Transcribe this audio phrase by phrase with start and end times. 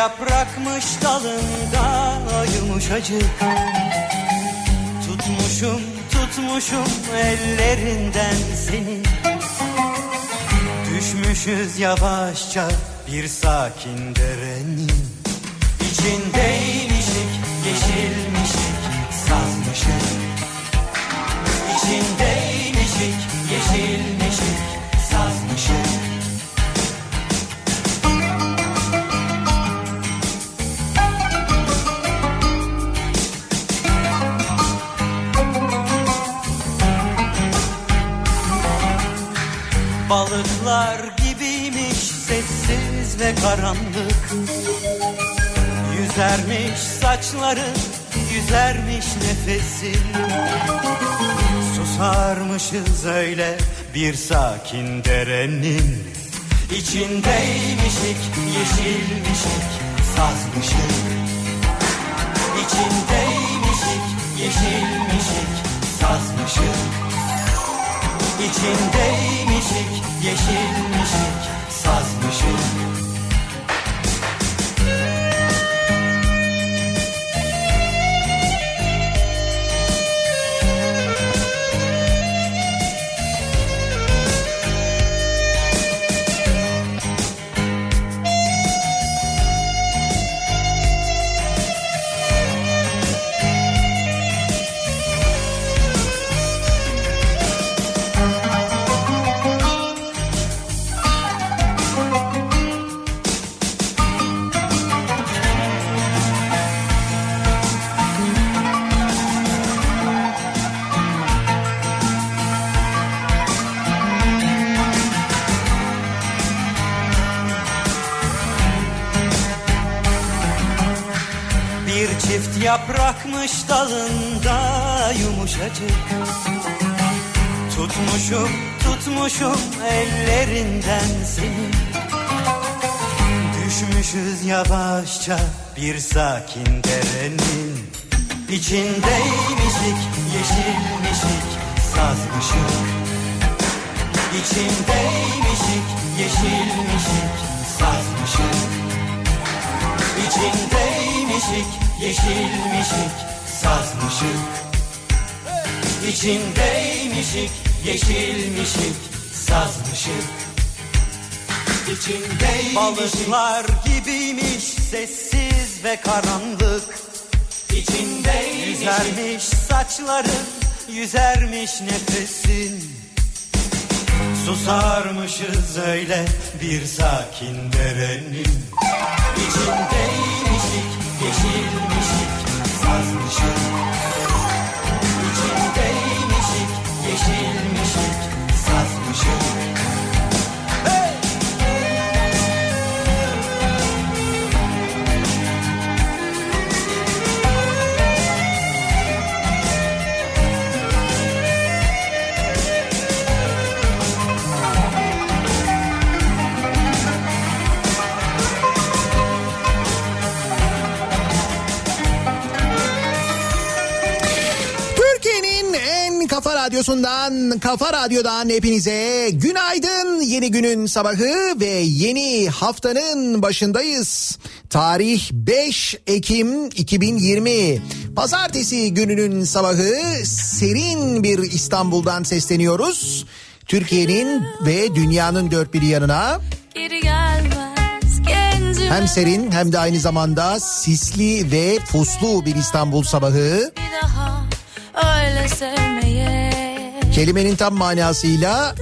[0.00, 2.14] yaprakmış dalında
[2.56, 3.30] yumuşacık
[5.06, 5.80] Tutmuşum
[6.10, 8.36] tutmuşum ellerinden
[8.66, 9.02] seni.
[10.90, 12.68] Düşmüşüz yavaşça
[13.12, 14.90] bir sakin derenin
[15.80, 17.30] İçindeymişik
[17.66, 18.76] yeşilmişik
[19.28, 20.02] sazmışık.
[21.76, 23.16] İçindeymişik
[23.52, 24.60] yeşilmişik
[25.10, 26.09] sazmışık
[40.10, 44.30] Balıklar gibiymiş sessiz ve karanlık.
[46.00, 47.78] Yüzermiş saçların,
[48.34, 50.02] yüzermiş nefesin
[51.76, 53.58] Susarmışız öyle
[53.94, 56.04] bir sakin derenin.
[56.76, 58.20] İçindeymişik,
[58.58, 59.68] yeşilmişik,
[60.16, 60.92] sazmışık.
[62.60, 64.04] İçindeymişik,
[64.38, 65.50] yeşilmişik,
[66.00, 67.09] sazmışık
[68.46, 72.89] İçindeymişik, yeşilmişik, sazmışık
[123.80, 125.96] dalında yumuşacık.
[127.76, 128.50] Tutmuşum
[128.82, 129.60] tutmuşum
[129.90, 131.70] ellerinden seni.
[133.56, 135.38] Düşmüşüz yavaşça
[135.76, 137.90] bir sakin derenin.
[138.48, 140.00] İçindeymişik
[140.34, 141.46] yeşilmişik
[141.94, 142.70] sazmışık.
[144.40, 145.86] İçindeymişik
[146.18, 147.34] yeşilmişik
[147.78, 148.70] sazmışık.
[150.26, 151.66] İçindeymişik,
[152.00, 153.30] yeşilmişik,
[154.00, 154.36] sazmışık
[156.08, 157.50] İçindeymişik,
[157.84, 158.96] yeşilmişik,
[159.32, 160.30] sazmışık.
[161.92, 162.76] İçindeymişik.
[162.76, 166.98] Balıklar gibiymiş sessiz ve karanlık.
[167.70, 168.68] İçindeymişik.
[168.68, 170.46] Yüzermiş saçların,
[170.88, 172.90] yüzermiş nefesin.
[174.46, 176.24] Susarmışız öyle
[176.62, 178.64] bir sakin derenin.
[179.36, 180.90] İçindeymişik,
[181.24, 181.79] yeşilmişik,
[182.90, 184.09] sazmışık
[216.40, 220.20] kafa radyosundan, kafa radyodan hepinize günaydın.
[220.20, 224.38] Yeni günün sabahı ve yeni haftanın başındayız.
[224.70, 227.82] Tarih 5 Ekim 2020.
[228.16, 233.26] Pazartesi gününün sabahı serin bir İstanbul'dan sesleniyoruz.
[233.66, 236.40] Türkiye'nin ve dünyanın dört bir yanına
[236.74, 243.72] Geri gencim hem serin hem de aynı zamanda sisli ve puslu bir İstanbul sabahı.
[243.76, 244.49] bir daha
[245.16, 246.50] öyle sevmeye
[247.14, 248.74] Kelimenin tam manasıyla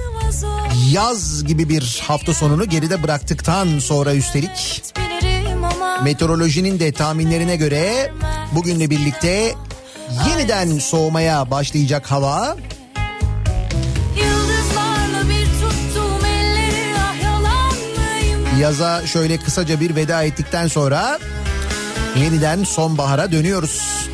[0.91, 4.83] yaz gibi bir hafta sonunu geride bıraktıktan sonra üstelik
[6.03, 8.11] meteorolojinin de tahminlerine göre
[8.51, 9.55] bugünle birlikte
[10.29, 12.57] yeniden soğumaya başlayacak hava.
[12.57, 12.57] Ah
[18.59, 21.19] Yaza şöyle kısaca bir veda ettikten sonra
[22.19, 24.09] yeniden sonbahara dönüyoruz.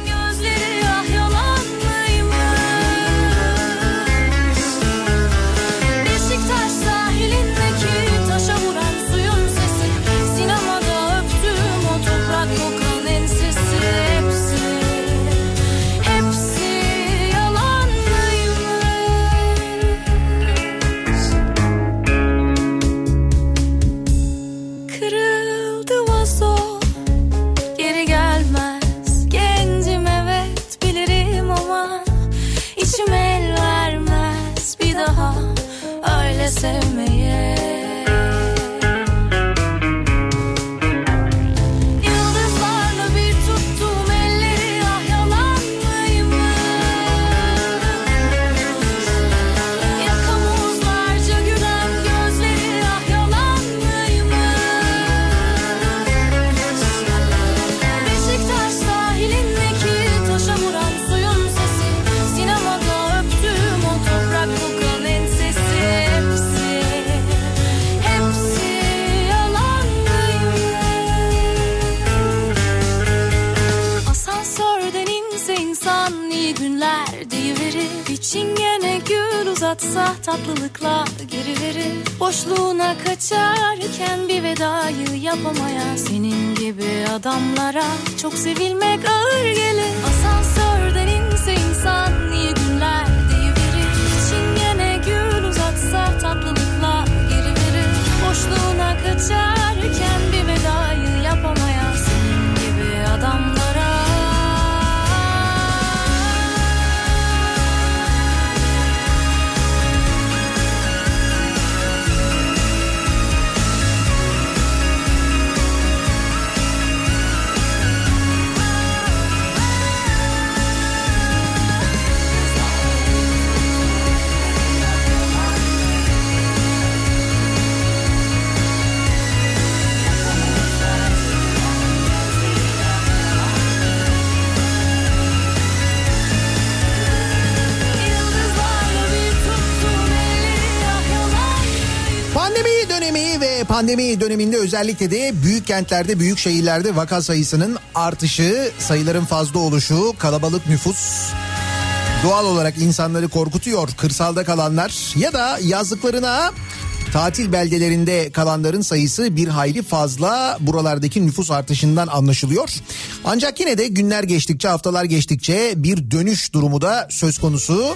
[79.95, 87.85] Uzatsa tatlılıkla geri verir Boşluğuna kaçarken bir vedayı yapamayan Senin gibi adamlara
[88.21, 89.93] çok sevilmek ağır gelir.
[90.09, 93.89] Asansörden inse insan iyi günler deyiverir?
[94.05, 97.89] Bir çingene gül uzatsa tatlılıkla geri verir
[98.29, 100.94] Boşluğuna kaçarken bir vedayı
[143.65, 150.67] pandemi döneminde özellikle de büyük kentlerde, büyük şehirlerde vaka sayısının artışı, sayıların fazla oluşu, kalabalık
[150.67, 151.31] nüfus
[152.23, 153.89] doğal olarak insanları korkutuyor.
[153.97, 156.51] Kırsalda kalanlar ya da yazlıklarına
[157.13, 162.69] tatil beldelerinde kalanların sayısı bir hayli fazla buralardaki nüfus artışından anlaşılıyor.
[163.25, 167.95] Ancak yine de günler geçtikçe, haftalar geçtikçe bir dönüş durumu da söz konusu.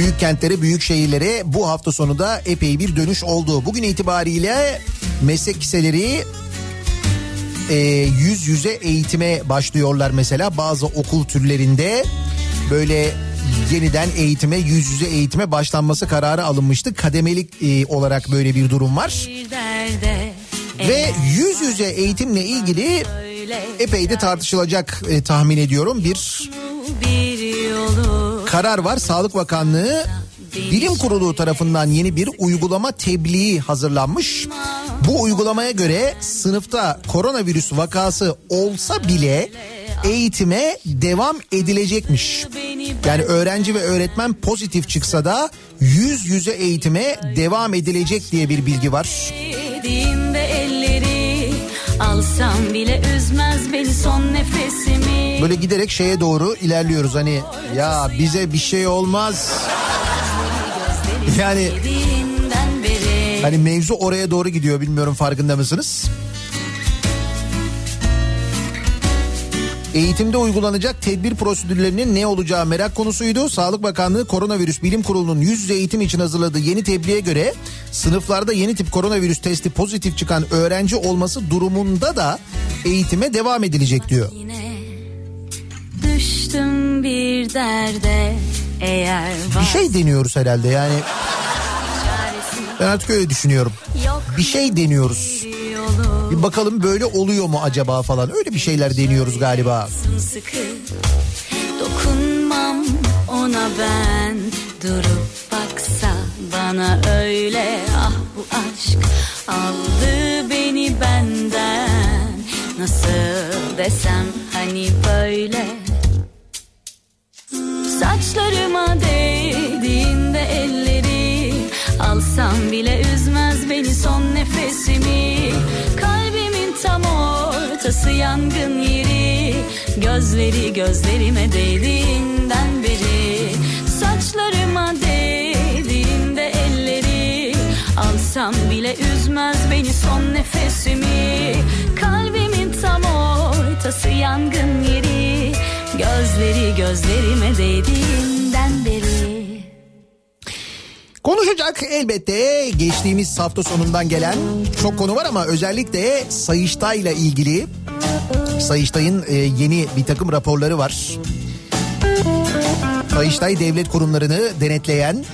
[0.00, 3.64] Büyük kentlere, büyük şehirlere bu hafta sonu da epey bir dönüş oldu.
[3.64, 4.80] Bugün itibariyle
[5.22, 6.24] meslek liseleri
[7.70, 7.76] e,
[8.20, 12.04] yüz yüze eğitime başlıyorlar mesela bazı okul türlerinde
[12.70, 13.10] böyle
[13.72, 16.94] yeniden eğitime yüz yüze eğitime başlanması kararı alınmıştı.
[16.94, 19.28] Kademelik e, olarak böyle bir durum var.
[20.78, 23.04] Ve yüz yüze eğitimle ilgili
[23.78, 26.50] epey de tartışılacak e, tahmin ediyorum bir
[28.50, 28.96] karar var.
[28.96, 30.04] Sağlık Bakanlığı
[30.54, 34.48] Bilim Kurulu tarafından yeni bir uygulama tebliği hazırlanmış.
[35.08, 39.50] Bu uygulamaya göre sınıfta koronavirüs vakası olsa bile
[40.04, 42.46] eğitime devam edilecekmiş.
[43.06, 45.50] Yani öğrenci ve öğretmen pozitif çıksa da
[45.80, 49.32] yüz yüze eğitime devam edilecek diye bir bilgi var.
[52.00, 55.42] Alsam bile üzmez beni son nefesimi.
[55.42, 57.40] Böyle giderek şeye doğru ilerliyoruz hani
[57.76, 59.52] ya bize bir şey olmaz.
[61.38, 61.70] Yani
[63.42, 66.04] Hani mevzu oraya doğru gidiyor bilmiyorum farkında mısınız?
[69.94, 73.48] Eğitimde uygulanacak tedbir prosedürlerinin ne olacağı merak konusuydu.
[73.48, 77.54] Sağlık Bakanlığı Koronavirüs Bilim Kurulu'nun yüz yüze eğitim için hazırladığı yeni tebliğe göre
[77.92, 82.38] sınıflarda yeni tip koronavirüs testi pozitif çıkan öğrenci olması durumunda da
[82.84, 84.32] eğitime devam edilecek diyor.
[84.34, 84.72] yine
[86.02, 88.36] düştüm bir derde
[88.80, 90.94] eğer var Bir şey deniyoruz herhalde yani
[92.80, 93.72] ben artık öyle düşünüyorum.
[94.06, 95.44] yok Bir şey deniyoruz.
[96.30, 98.36] Bir bakalım böyle oluyor mu acaba falan?
[98.36, 99.88] Öyle bir şeyler deniyoruz galiba.
[100.18, 100.58] sıkı
[101.80, 102.84] dokunmam
[103.28, 104.36] ona ben.
[104.82, 106.12] Durup baksa
[106.52, 108.98] bana öyle ah bu aşk
[109.48, 112.30] aldı beni benden.
[112.78, 115.66] Nasıl desem hani böyle?
[118.00, 121.54] Saçlarıma değdiğinde elleri
[122.00, 125.52] alsam bile üzmez beni son nefesimi
[126.82, 129.54] tam ortası yangın yeri.
[129.96, 133.52] Gözleri gözlerime değdiğinden beri.
[133.86, 137.54] Saçlarıma değdiğinde elleri.
[137.96, 141.54] Alsam bile üzmez beni son nefesimi.
[142.00, 145.52] Kalbimin tam ortası yangın yeri.
[145.92, 149.39] Gözleri gözlerime değdiğinden beri
[151.30, 154.36] Konuşacak elbette geçtiğimiz hafta sonundan gelen
[154.82, 157.66] çok konu var ama özellikle Sayıştay'la ilgili
[158.60, 161.18] Sayıştay'ın e, yeni bir takım raporları var.
[163.14, 165.24] Sayıştay devlet kurumlarını denetleyen,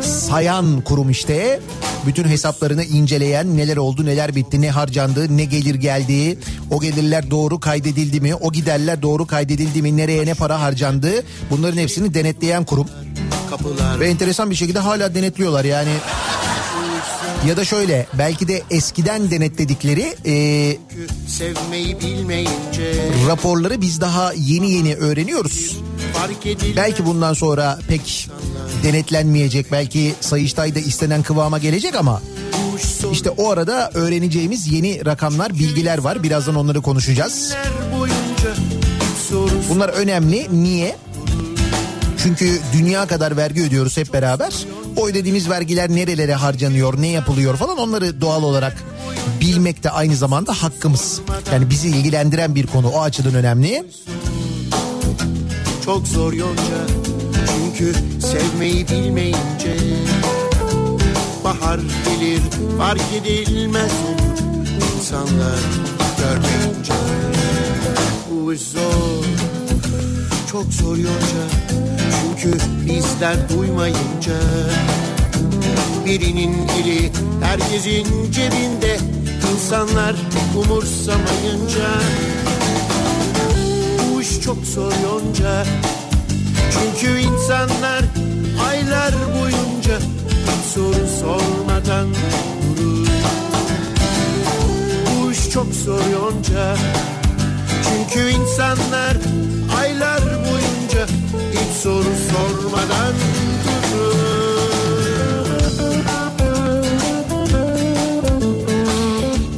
[0.00, 1.60] sayan kurum işte.
[2.06, 6.38] Bütün hesaplarını inceleyen neler oldu neler bitti ne harcandı ne gelir geldi
[6.70, 11.78] o gelirler doğru kaydedildi mi o giderler doğru kaydedildi mi nereye ne para harcandı bunların
[11.78, 12.86] hepsini denetleyen kurum.
[13.50, 15.92] Kapılar Ve enteresan bir şekilde hala denetliyorlar yani.
[17.46, 20.76] Ya da şöyle belki de eskiden denetledikleri e,
[23.28, 25.76] raporları biz daha yeni yeni öğreniyoruz.
[26.76, 28.28] Belki bundan sonra pek
[28.82, 32.22] denetlenmeyecek belki Sayıştay'da istenen kıvama gelecek ama
[33.12, 37.54] işte o arada öğreneceğimiz yeni rakamlar bilgiler var birazdan onları konuşacağız.
[39.68, 40.46] Bunlar önemli.
[40.52, 40.96] Niye?
[42.18, 44.54] Çünkü dünya kadar vergi ödüyoruz hep beraber.
[44.96, 48.84] O ödediğimiz vergiler nerelere harcanıyor, ne yapılıyor falan onları doğal olarak
[49.40, 51.20] bilmek de aynı zamanda hakkımız.
[51.52, 53.84] Yani bizi ilgilendiren bir konu o açıdan önemli.
[55.84, 56.86] Çok zor yonca
[57.76, 59.76] çünkü sevmeyi bilmeyince
[61.44, 62.40] Bahar gelir
[62.78, 63.92] fark edilmez
[64.98, 65.58] insanlar
[66.18, 66.92] görmeyince
[68.30, 69.24] Bu zor
[70.52, 71.42] çok zor yonca
[72.42, 74.34] çünkü bizler duymayınca
[76.06, 77.12] Birinin eli
[77.42, 78.98] herkesin cebinde.
[79.52, 80.14] İnsanlar
[80.56, 81.88] umursamayınca
[84.14, 85.64] Bu iş çok zor yonca.
[86.70, 88.02] Çünkü insanlar
[88.68, 89.98] aylar boyunca
[90.74, 92.08] soru sormadan
[92.78, 93.08] durur.
[95.10, 96.76] Bu iş çok zor yonca.
[97.84, 99.16] Çünkü insanlar
[99.78, 100.65] aylar boyunca
[101.86, 103.14] soru sormadan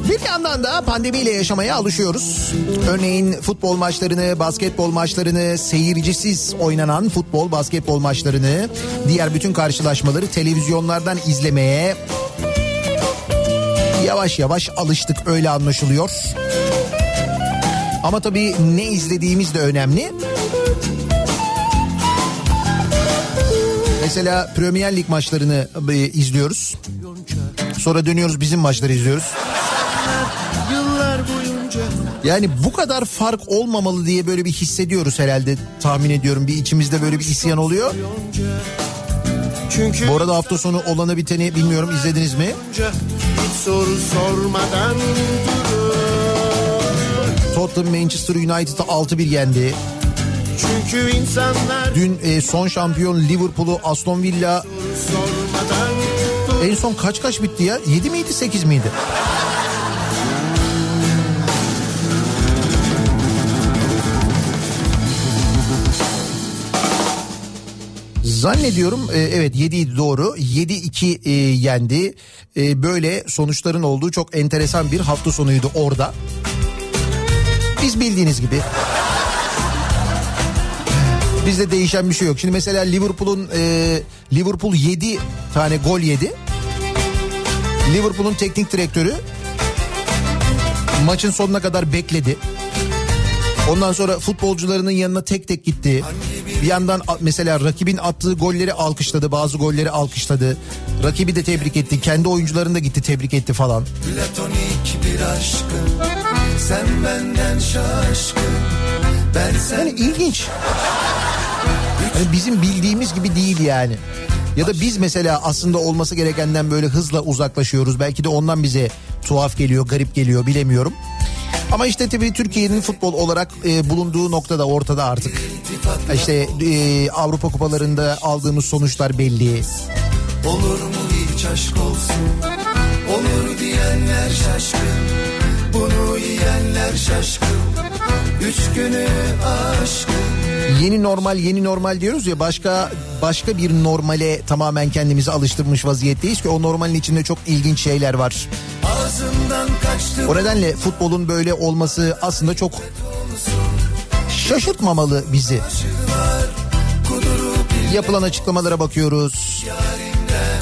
[0.08, 2.52] Bir yandan da pandemiyle yaşamaya alışıyoruz.
[2.88, 8.68] Örneğin futbol maçlarını, basketbol maçlarını, seyircisiz oynanan futbol, basketbol maçlarını,
[9.08, 11.96] diğer bütün karşılaşmaları televizyonlardan izlemeye
[14.06, 16.10] yavaş yavaş alıştık öyle anlaşılıyor.
[18.02, 20.12] Ama tabii ne izlediğimiz de önemli.
[24.08, 26.74] Mesela Premier Lig maçlarını e, izliyoruz.
[27.78, 29.24] Sonra dönüyoruz bizim maçları izliyoruz.
[32.24, 36.46] Yani bu kadar fark olmamalı diye böyle bir hissediyoruz herhalde tahmin ediyorum.
[36.46, 37.94] Bir içimizde böyle bir isyan oluyor.
[39.70, 42.50] Çünkü Bu arada hafta sonu olanı biteni bilmiyorum izlediniz mi?
[42.74, 45.94] hiç soru sormadan durur
[47.54, 49.74] Tottenham Manchester United'ı 6-1 yendi.
[50.58, 54.64] Çünkü insanlar Dün e, son şampiyon Liverpool'u Aston Villa
[56.64, 57.78] en son kaç kaç bitti ya?
[57.86, 58.90] 7 miydi 8 miydi?
[68.24, 72.14] Zannediyorum e, evet 7 idi doğru 7-2 e, yendi
[72.56, 76.14] E, böyle sonuçların olduğu çok enteresan bir hafta sonuydu orada.
[77.82, 78.60] Biz bildiğiniz gibi
[81.46, 82.38] bizde değişen bir şey yok.
[82.38, 84.02] Şimdi mesela Liverpool'un e,
[84.32, 85.18] Liverpool 7
[85.54, 86.32] tane gol yedi.
[87.94, 89.14] Liverpool'un teknik direktörü
[91.04, 92.36] maçın sonuna kadar bekledi.
[93.70, 96.04] Ondan sonra futbolcularının yanına tek tek gitti.
[96.62, 100.56] Bir yandan mesela rakibin attığı golleri alkışladı, bazı golleri alkışladı.
[101.04, 103.84] Rakibi de tebrik etti, kendi oyuncularını da gitti tebrik etti falan.
[103.84, 105.88] Platonik bir aşkım
[106.68, 108.42] Sen benden şaşkın
[109.34, 110.46] Ben sen Yani ilginç.
[112.16, 113.96] Yani bizim bildiğimiz gibi değil yani.
[114.56, 118.00] Ya da biz mesela aslında olması gerekenden böyle hızla uzaklaşıyoruz.
[118.00, 118.88] Belki de ondan bize
[119.22, 120.92] tuhaf geliyor, garip geliyor bilemiyorum.
[121.72, 125.40] Ama işte tabii Türkiye'nin futbol olarak e, bulunduğu nokta da ortada artık.
[126.14, 129.62] İşte e, Avrupa kupalarında aldığımız sonuçlar belli.
[130.46, 130.94] Olur mu
[131.34, 132.16] hiç aşk olsun
[133.08, 134.80] Olur diyenler şaşkın
[135.74, 137.97] Bunu yiyenler şaşkın
[138.48, 139.06] Üç günü
[139.46, 140.28] aşkın
[140.82, 142.90] Yeni normal yeni normal diyoruz ya başka
[143.22, 148.48] başka bir normale tamamen kendimizi alıştırmış vaziyetteyiz ki o normalin içinde çok ilginç şeyler var.
[150.28, 152.72] O nedenle futbolun böyle olması aslında çok
[154.48, 155.60] şaşırtmamalı bizi.
[157.94, 159.64] Yapılan açıklamalara bakıyoruz.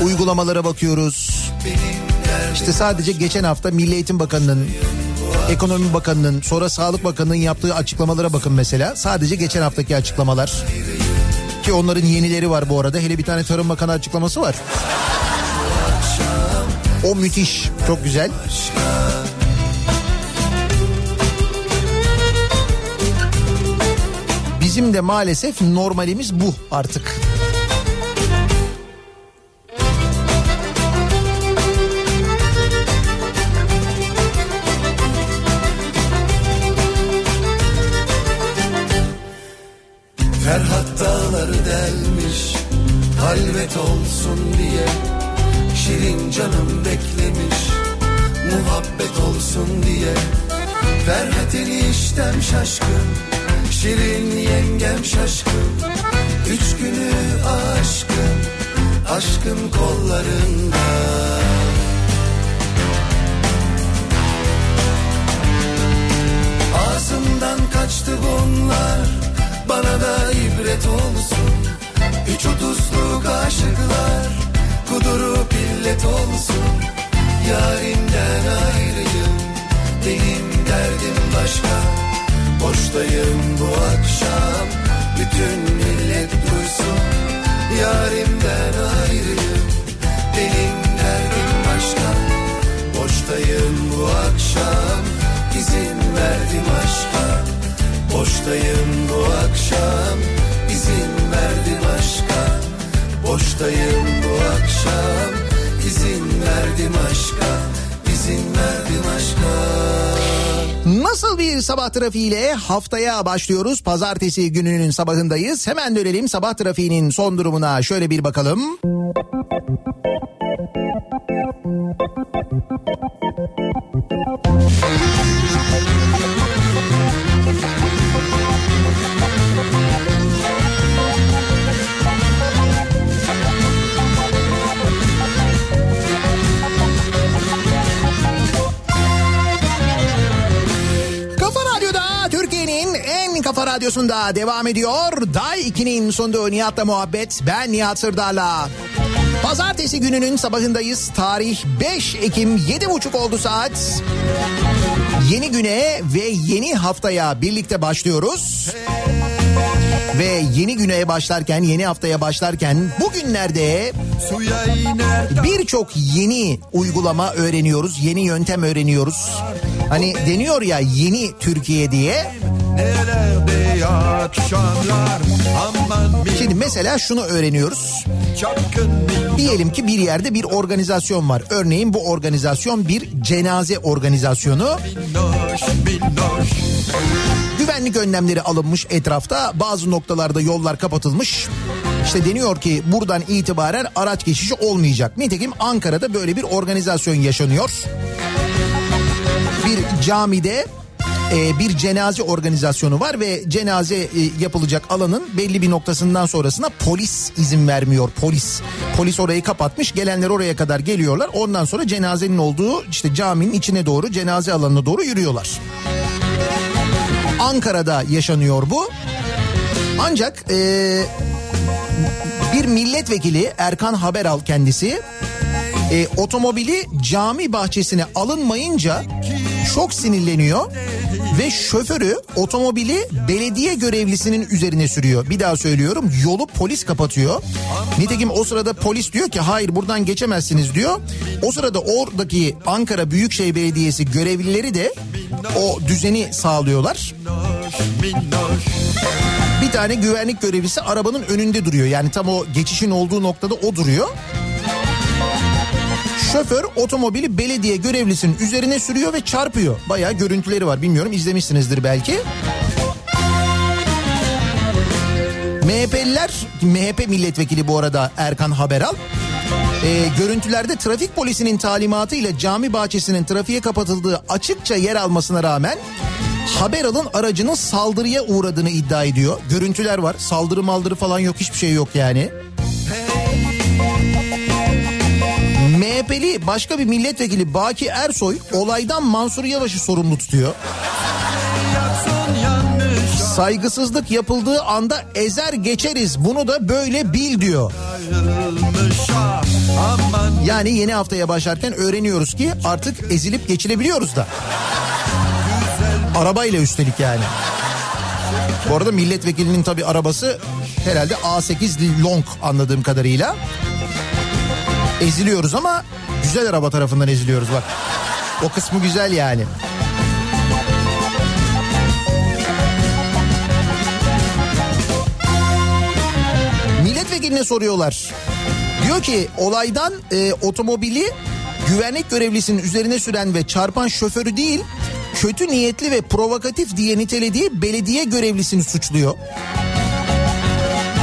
[0.05, 1.51] Uygulamalara bakıyoruz.
[2.55, 4.69] İşte sadece geçen hafta Milli Eğitim Bakanı'nın,
[5.51, 8.97] Ekonomi Bakanı'nın, sonra Sağlık Bakanı'nın yaptığı açıklamalara bakın mesela.
[8.97, 10.65] Sadece geçen haftaki açıklamalar.
[11.63, 12.99] Ki onların yenileri var bu arada.
[12.99, 14.57] Hele bir tane Tarım Bakanı açıklaması var.
[17.05, 18.31] O müthiş, çok güzel.
[24.61, 27.26] Bizim de maalesef normalimiz bu artık.
[40.57, 42.55] Ferhat dağları delmiş
[43.21, 44.87] Halvet olsun diye
[45.75, 47.59] Şirin canım beklemiş.
[48.51, 50.15] Muhabbet olsun diye
[51.07, 53.07] Ferhat eniştem şaşkın
[53.71, 55.71] Şirin yengem şaşkın.
[56.51, 57.11] Üç günü
[57.47, 58.37] aşkın
[59.11, 60.77] Aşkın kollarında.
[66.75, 69.26] Ağzımdan kaçtı bunlar
[69.69, 71.53] bana da ibret olsun.
[72.35, 74.27] Üç otuzluk aşıklar
[74.89, 76.67] kudurup illet olsun.
[77.51, 79.37] Yarimden ayrıyım
[80.07, 81.77] benim derdim başka.
[82.63, 84.67] Boştayım bu akşam
[85.19, 87.01] bütün millet duysun.
[87.81, 89.67] Yarimden ayrıyım
[90.37, 92.09] benim derdim başka.
[92.99, 95.03] Boştayım bu akşam
[95.59, 97.56] izin verdim aşka
[98.17, 100.19] Boştayım bu akşam
[100.71, 102.61] izin verdim aşka
[103.27, 105.31] Boştayım bu akşam
[105.87, 107.47] izin verdim aşka
[108.13, 109.57] izin verdim aşka
[111.03, 113.83] Nasıl bir sabah trafiğiyle haftaya başlıyoruz?
[113.83, 115.67] Pazartesi gününün sabahındayız.
[115.67, 118.79] Hemen dönelim sabah trafiğinin son durumuna şöyle bir bakalım.
[124.25, 125.16] Kafa
[143.67, 145.35] kafa radyosunda devam ediyor.
[145.35, 147.41] Day 2'nin sonunda Nihat'la muhabbet.
[147.47, 148.69] Ben Nihat Sırdar'la.
[149.43, 151.11] Pazartesi gününün sabahındayız.
[151.17, 154.03] Tarih 5 Ekim 7.30 oldu saat.
[155.31, 158.71] Yeni güne ve yeni haftaya birlikte başlıyoruz.
[160.19, 163.93] Ve yeni güne başlarken, yeni haftaya başlarken bugünlerde
[165.45, 169.43] birçok yeni uygulama öğreniyoruz, yeni yöntem öğreniyoruz.
[169.89, 172.33] Hani deniyor ya yeni Türkiye diye.
[176.39, 178.05] Şimdi mesela şunu öğreniyoruz.
[179.37, 181.43] Diyelim ki bir yerde bir organizasyon var.
[181.51, 184.79] Örneğin bu organizasyon bir cenaze organizasyonu.
[187.59, 189.53] Güvenlik önlemleri alınmış etrafta.
[189.55, 191.47] Bazı noktalarda yollar kapatılmış.
[192.05, 195.19] İşte deniyor ki buradan itibaren araç geçişi olmayacak.
[195.19, 197.71] Nitekim Ankara'da böyle bir organizasyon yaşanıyor.
[199.67, 200.67] Bir camide
[201.33, 204.09] e, bir cenaze organizasyonu var ve cenaze e,
[204.41, 208.11] yapılacak alanın belli bir noktasından sonrasına polis izin vermiyor.
[208.21, 208.61] Polis
[208.97, 209.93] polis orayı kapatmış.
[209.93, 211.31] Gelenler oraya kadar geliyorlar.
[211.35, 215.61] Ondan sonra cenazenin olduğu işte caminin içine doğru cenaze alanına doğru yürüyorlar.
[217.41, 218.91] Ankara'da yaşanıyor bu.
[220.01, 221.03] Ancak e,
[222.55, 225.01] bir milletvekili Erkan Haberal kendisi
[225.93, 229.03] e, otomobili cami bahçesine alınmayınca
[229.75, 230.73] çok sinirleniyor
[231.39, 235.31] ve şoförü otomobili belediye görevlisinin üzerine sürüyor.
[235.31, 237.43] Bir daha söylüyorum yolu polis kapatıyor.
[237.99, 241.01] Nitekim o sırada polis diyor ki hayır buradan geçemezsiniz diyor.
[241.43, 244.95] O sırada oradaki Ankara Büyükşehir Belediyesi görevlileri de
[245.59, 247.15] o düzeni sağlıyorlar.
[249.63, 251.87] Bir tane güvenlik görevlisi arabanın önünde duruyor.
[251.87, 254.09] Yani tam o geçişin olduğu noktada o duruyor.
[256.33, 259.81] Şoför otomobili belediye görevlisinin üzerine sürüyor ve çarpıyor.
[259.89, 262.21] Bayağı görüntüleri var bilmiyorum izlemişsinizdir belki.
[265.65, 268.95] MHP'liler, MHP milletvekili bu arada Erkan Haberal.
[269.85, 275.79] Ee, görüntülerde trafik polisinin talimatıyla cami bahçesinin trafiğe kapatıldığı açıkça yer almasına rağmen
[276.59, 279.39] Haberal'ın aracının saldırıya uğradığını iddia ediyor.
[279.51, 280.17] Görüntüler var.
[280.19, 282.31] Saldırı maldırı falan yok hiçbir şey yok yani.
[286.07, 290.55] MHP'li başka bir milletvekili Baki Ersoy olaydan Mansur Yavaş'ı sorumlu tutuyor.
[293.37, 297.73] Saygısızlık yapıldığı anda ezer geçeriz bunu da böyle bil diyor.
[300.45, 304.27] Yani yeni haftaya başlarken öğreniyoruz ki artık ezilip geçilebiliyoruz da.
[306.19, 307.25] Arabayla üstelik yani.
[308.71, 310.39] Bu arada milletvekilinin tabi arabası
[310.85, 313.37] herhalde A8 Long anladığım kadarıyla.
[315.01, 315.85] Eziliyoruz ama
[316.23, 317.63] güzel araba tarafından eziliyoruz bak.
[318.45, 319.45] O kısmı güzel yani.
[326.83, 328.11] Milletvekiline soruyorlar.
[328.87, 331.05] Diyor ki olaydan e, otomobili
[331.69, 334.61] güvenlik görevlisinin üzerine süren ve çarpan şoförü değil
[335.15, 339.15] kötü niyetli ve provokatif diye nitelediği belediye görevlisini suçluyor.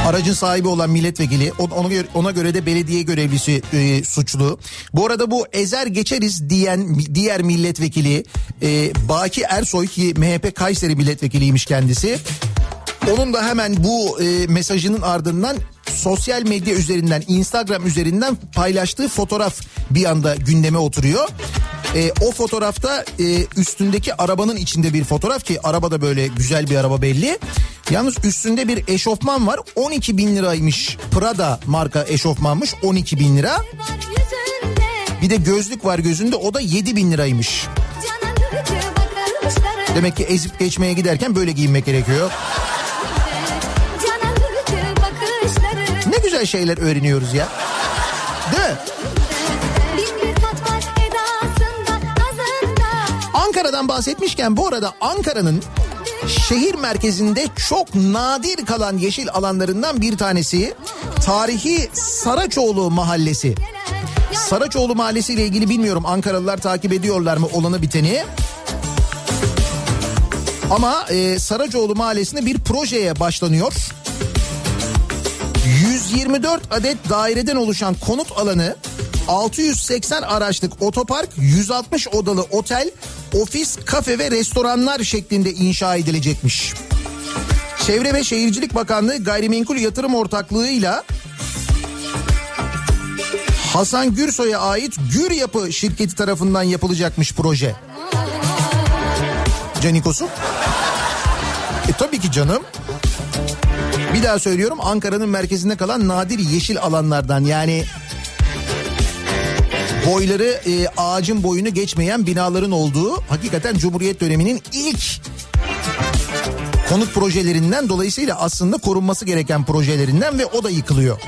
[0.04, 4.58] Aracın sahibi olan milletvekili ona göre, ona göre de belediye görevlisi e, suçlu.
[4.92, 8.24] Bu arada bu ezer geçeriz diyen diğer milletvekili
[8.62, 12.18] e, Baki Ersoy ki MHP Kayseri milletvekiliymiş kendisi.
[13.12, 15.56] Onun da hemen bu e, mesajının ardından
[15.94, 21.28] sosyal medya üzerinden Instagram üzerinden paylaştığı fotoğraf bir anda gündeme oturuyor.
[21.94, 26.76] E, o fotoğrafta e, üstündeki arabanın içinde bir fotoğraf ki araba da böyle güzel bir
[26.76, 27.38] araba belli.
[27.90, 30.96] Yalnız üstünde bir eşofman var 12 bin liraymış.
[31.10, 33.62] Prada marka eşofmanmış 12 bin lira.
[35.22, 37.66] Bir de gözlük var gözünde o da 7 bin liraymış.
[39.94, 42.30] Demek ki ezip geçmeye giderken böyle giyinmek gerekiyor.
[46.06, 47.48] Ne güzel şeyler öğreniyoruz ya.
[53.64, 55.62] Ankara'dan bahsetmişken bu arada Ankara'nın
[56.48, 60.74] şehir merkezinde çok nadir kalan yeşil alanlarından bir tanesi
[61.24, 63.54] tarihi Saraçoğlu Mahallesi.
[64.32, 68.24] Saraçoğlu Mahallesi ile ilgili bilmiyorum Ankaralılar takip ediyorlar mı olanı biteni.
[70.70, 73.72] Ama e, Saracoğlu Mahallesi'nde bir projeye başlanıyor.
[75.90, 78.76] 124 adet daireden oluşan konut alanı
[79.28, 82.90] 680 araçlık otopark, 160 odalı otel,
[83.34, 86.74] ofis, kafe ve restoranlar şeklinde inşa edilecekmiş.
[87.86, 91.04] Çevre ve Şehircilik Bakanlığı Gayrimenkul Yatırım Ortaklığı'yla
[93.72, 97.76] Hasan Gürsoy'a ait Gür Yapı şirketi tarafından yapılacakmış proje.
[99.82, 100.28] Canikos'u.
[101.88, 102.62] E tabii ki canım.
[104.14, 107.84] Bir daha söylüyorum Ankara'nın merkezinde kalan nadir yeşil alanlardan yani
[110.06, 115.20] boyları e, ağacın boyunu geçmeyen binaların olduğu hakikaten Cumhuriyet döneminin ilk
[116.88, 121.20] konut projelerinden dolayısıyla aslında korunması gereken projelerinden ve o da yıkılıyor.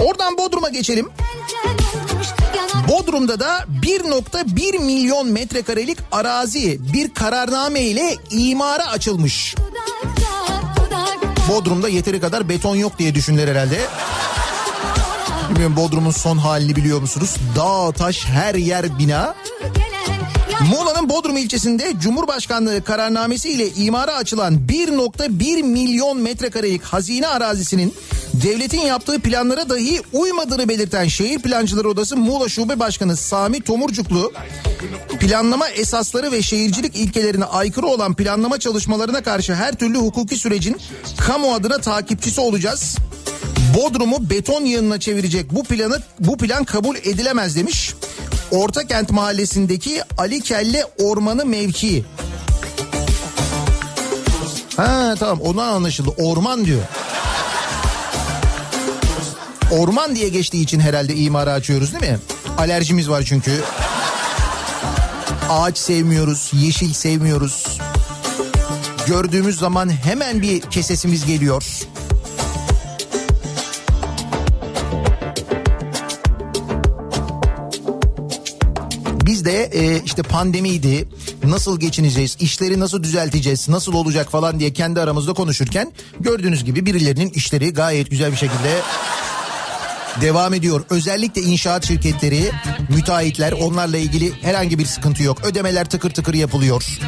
[0.00, 1.08] Oradan Bodrum'a geçelim.
[2.88, 9.54] Bodrum'da da 1.1 milyon metrekarelik arazi bir kararname ile imara açılmış.
[11.48, 13.80] Bodrum'da yeteri kadar beton yok diye düşündüler herhalde.
[15.50, 17.36] Bilmiyorum Bodrum'un son halini biliyor musunuz?
[17.56, 19.34] Dağ, taş, her yer bina.
[20.70, 27.94] Muğla'nın Bodrum ilçesinde Cumhurbaşkanlığı kararnamesi ile imara açılan 1.1 milyon metrekarelik hazine arazisinin
[28.42, 34.32] devletin yaptığı planlara dahi uymadığını belirten Şehir Plancıları Odası Muğla Şube Başkanı Sami Tomurcuklu
[35.20, 40.76] planlama esasları ve şehircilik ilkelerine aykırı olan planlama çalışmalarına karşı her türlü hukuki sürecin
[41.18, 42.96] kamu adına takipçisi olacağız.
[43.76, 47.94] Bodrum'u beton yığınına çevirecek bu planı bu plan kabul edilemez demiş.
[48.50, 52.04] Ortakent Mahallesi'ndeki Ali Kelle Ormanı mevkii.
[54.76, 56.10] Ha tamam ondan anlaşıldı.
[56.18, 56.82] Orman diyor.
[59.70, 62.18] Orman diye geçtiği için herhalde imara açıyoruz değil mi?
[62.58, 63.60] Alerjimiz var çünkü.
[65.50, 67.78] Ağaç sevmiyoruz, yeşil sevmiyoruz.
[69.06, 71.64] Gördüğümüz zaman hemen bir kesesimiz geliyor.
[79.26, 81.08] Biz de e, işte pandemiydi,
[81.44, 87.30] nasıl geçineceğiz, işleri nasıl düzelteceğiz, nasıl olacak falan diye kendi aramızda konuşurken gördüğünüz gibi birilerinin
[87.30, 88.80] işleri gayet güzel bir şekilde
[90.20, 90.84] devam ediyor.
[90.90, 92.50] Özellikle inşaat şirketleri,
[92.88, 95.44] müteahhitler onlarla ilgili herhangi bir sıkıntı yok.
[95.44, 96.98] Ödemeler tıkır tıkır yapılıyor.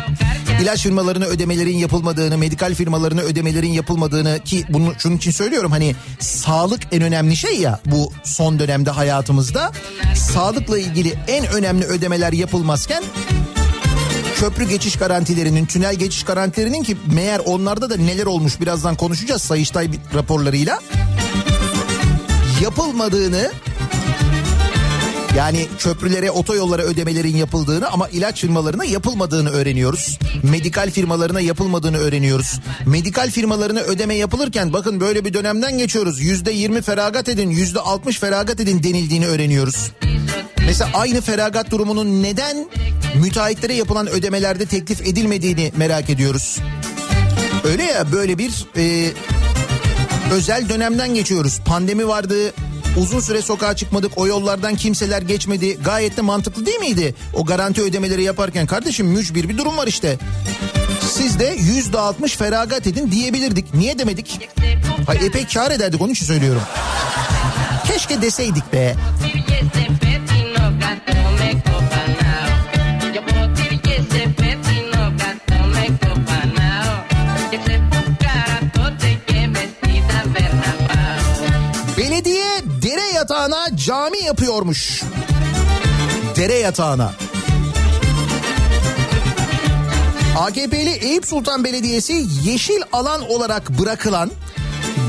[0.62, 6.80] İlaç firmalarına ödemelerin yapılmadığını, medikal firmalarına ödemelerin yapılmadığını ki bunu şunun için söylüyorum hani sağlık
[6.92, 9.72] en önemli şey ya bu son dönemde hayatımızda.
[10.14, 13.02] Sağlıkla ilgili en önemli ödemeler yapılmazken
[14.36, 19.90] köprü geçiş garantilerinin, tünel geçiş garantilerinin ki meğer onlarda da neler olmuş birazdan konuşacağız Sayıştay
[20.14, 20.80] raporlarıyla
[22.62, 23.52] yapılmadığını
[25.36, 30.18] yani köprülere, otoyollara ödemelerin yapıldığını ama ilaç firmalarına yapılmadığını öğreniyoruz.
[30.42, 32.60] Medikal firmalarına yapılmadığını öğreniyoruz.
[32.86, 36.20] Medikal firmalarına ödeme yapılırken bakın böyle bir dönemden geçiyoruz.
[36.20, 39.90] Yüzde yirmi feragat edin, yüzde altmış feragat edin denildiğini öğreniyoruz.
[40.66, 42.68] Mesela aynı feragat durumunun neden
[43.14, 46.58] müteahhitlere yapılan ödemelerde teklif edilmediğini merak ediyoruz.
[47.64, 49.12] Öyle ya böyle bir e,
[50.32, 51.60] özel dönemden geçiyoruz.
[51.64, 52.52] Pandemi vardı.
[52.96, 54.12] Uzun süre sokağa çıkmadık.
[54.16, 55.78] O yollardan kimseler geçmedi.
[55.84, 57.14] Gayet de mantıklı değil miydi?
[57.34, 60.18] O garanti ödemeleri yaparken kardeşim mücbir bir durum var işte.
[61.00, 63.74] Siz de yüzde altmış feragat edin diyebilirdik.
[63.74, 64.40] Niye demedik?
[65.06, 66.62] Hayır epey kar ederdik onun için söylüyorum.
[67.86, 68.94] Keşke deseydik be.
[83.86, 85.02] Cami yapıyormuş.
[86.36, 87.12] Dere yatağına.
[90.38, 94.30] AKP'li Eyüp Sultan Belediyesi yeşil alan olarak bırakılan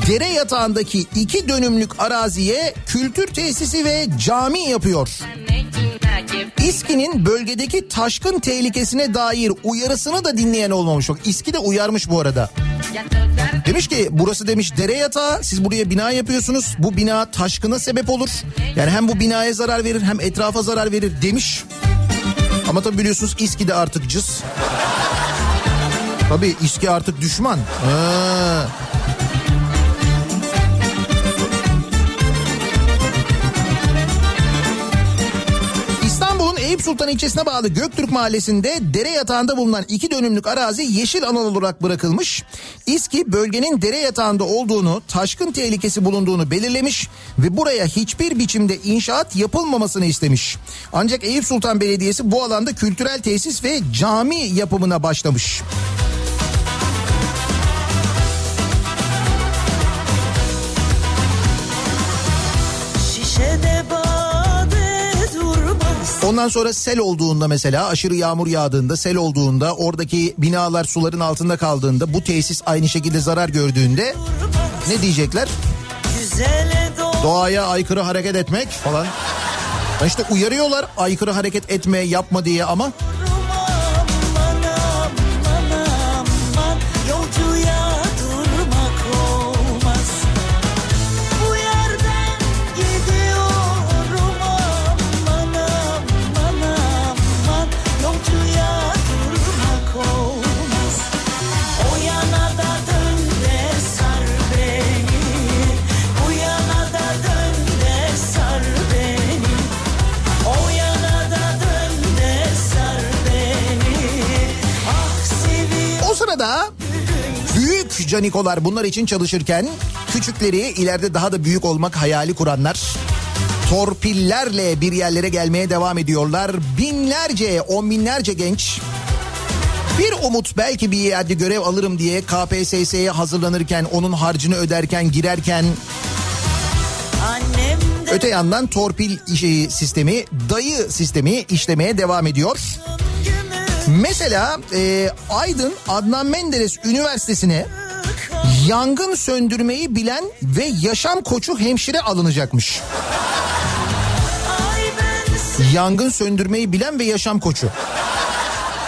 [0.07, 5.09] dere yatağındaki iki dönümlük araziye kültür tesisi ve cami yapıyor.
[6.57, 11.09] İSKİ'nin bölgedeki taşkın tehlikesine dair uyarısını da dinleyen olmamış.
[11.09, 12.49] Bak İSKİ de uyarmış bu arada.
[13.67, 16.75] Demiş ki burası demiş dere yatağı siz buraya bina yapıyorsunuz.
[16.79, 18.29] Bu bina taşkına sebep olur.
[18.75, 21.63] Yani hem bu binaya zarar verir hem etrafa zarar verir demiş.
[22.69, 24.43] Ama tabi biliyorsunuz İSKİ de artık cız.
[26.29, 27.59] Tabii İSKİ artık düşman.
[27.85, 28.67] Ha.
[36.67, 41.83] Eyüp Sultan ilçesine bağlı Göktürk mahallesinde dere yatağında bulunan iki dönümlük arazi yeşil alan olarak
[41.83, 42.43] bırakılmış.
[42.85, 47.07] İSKİ bölgenin dere yatağında olduğunu, taşkın tehlikesi bulunduğunu belirlemiş
[47.39, 50.57] ve buraya hiçbir biçimde inşaat yapılmamasını istemiş.
[50.93, 55.61] Ancak Eyüp Sultan Belediyesi bu alanda kültürel tesis ve cami yapımına başlamış.
[66.27, 72.13] Ondan sonra sel olduğunda mesela aşırı yağmur yağdığında sel olduğunda oradaki binalar suların altında kaldığında
[72.13, 74.15] bu tesis aynı şekilde zarar gördüğünde
[74.89, 75.49] ne diyecekler?
[77.23, 79.07] Doğaya aykırı hareket etmek falan.
[80.05, 82.91] İşte uyarıyorlar aykırı hareket etme yapma diye ama
[116.37, 116.69] sırada
[117.55, 119.67] büyük canikolar bunlar için çalışırken
[120.13, 122.81] küçükleri ileride daha da büyük olmak hayali kuranlar
[123.69, 126.51] torpillerle bir yerlere gelmeye devam ediyorlar.
[126.77, 128.79] Binlerce, on binlerce genç
[129.99, 135.65] bir umut belki bir yerde görev alırım diye KPSS'ye hazırlanırken, onun harcını öderken, girerken
[138.11, 142.59] öte yandan torpil işi sistemi, dayı sistemi işlemeye devam ediyor.
[143.87, 147.65] Mesela e, Aydın Adnan Menderes Üniversitesi'ne
[148.67, 152.81] yangın söndürmeyi bilen ve yaşam koçu hemşire alınacakmış.
[155.73, 157.69] Yangın söndürmeyi bilen ve yaşam koçu.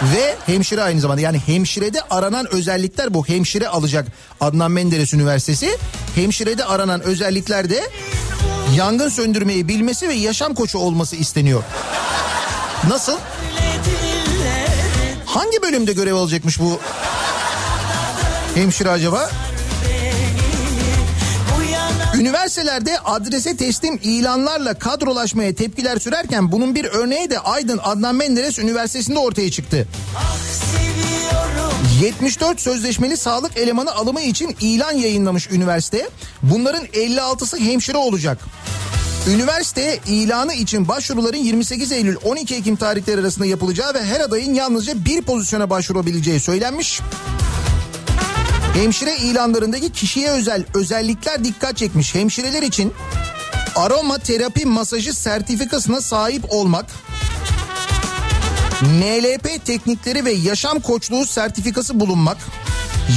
[0.02, 3.28] Ve hemşire aynı zamanda yani hemşirede aranan özellikler bu.
[3.28, 4.06] Hemşire alacak
[4.40, 5.78] Adnan Menderes Üniversitesi.
[6.14, 7.90] Hemşirede aranan özellikler de
[8.76, 11.62] yangın söndürmeyi bilmesi ve yaşam koçu olması isteniyor.
[12.88, 13.18] Nasıl?
[15.34, 16.80] Hangi bölümde görev alacakmış bu
[18.54, 19.30] hemşire acaba?
[22.18, 29.18] Üniversitelerde adrese teslim ilanlarla kadrolaşmaya tepkiler sürerken bunun bir örneği de Aydın Adnan Menderes Üniversitesi'nde
[29.18, 29.88] ortaya çıktı.
[30.16, 30.36] ah
[30.72, 36.08] seviyorum 74 sözleşmeli sağlık elemanı alımı için ilan yayınlamış üniversite.
[36.42, 38.38] Bunların 56'sı hemşire olacak.
[39.28, 45.04] Üniversite ilanı için başvuruların 28 Eylül 12 Ekim tarihleri arasında yapılacağı ve her adayın yalnızca
[45.04, 47.00] bir pozisyona başvurabileceği söylenmiş.
[48.74, 52.14] Hemşire ilanlarındaki kişiye özel özellikler dikkat çekmiş.
[52.14, 52.92] Hemşireler için
[53.76, 56.86] aroma terapi masajı sertifikasına sahip olmak,
[58.82, 62.36] NLP teknikleri ve yaşam koçluğu sertifikası bulunmak,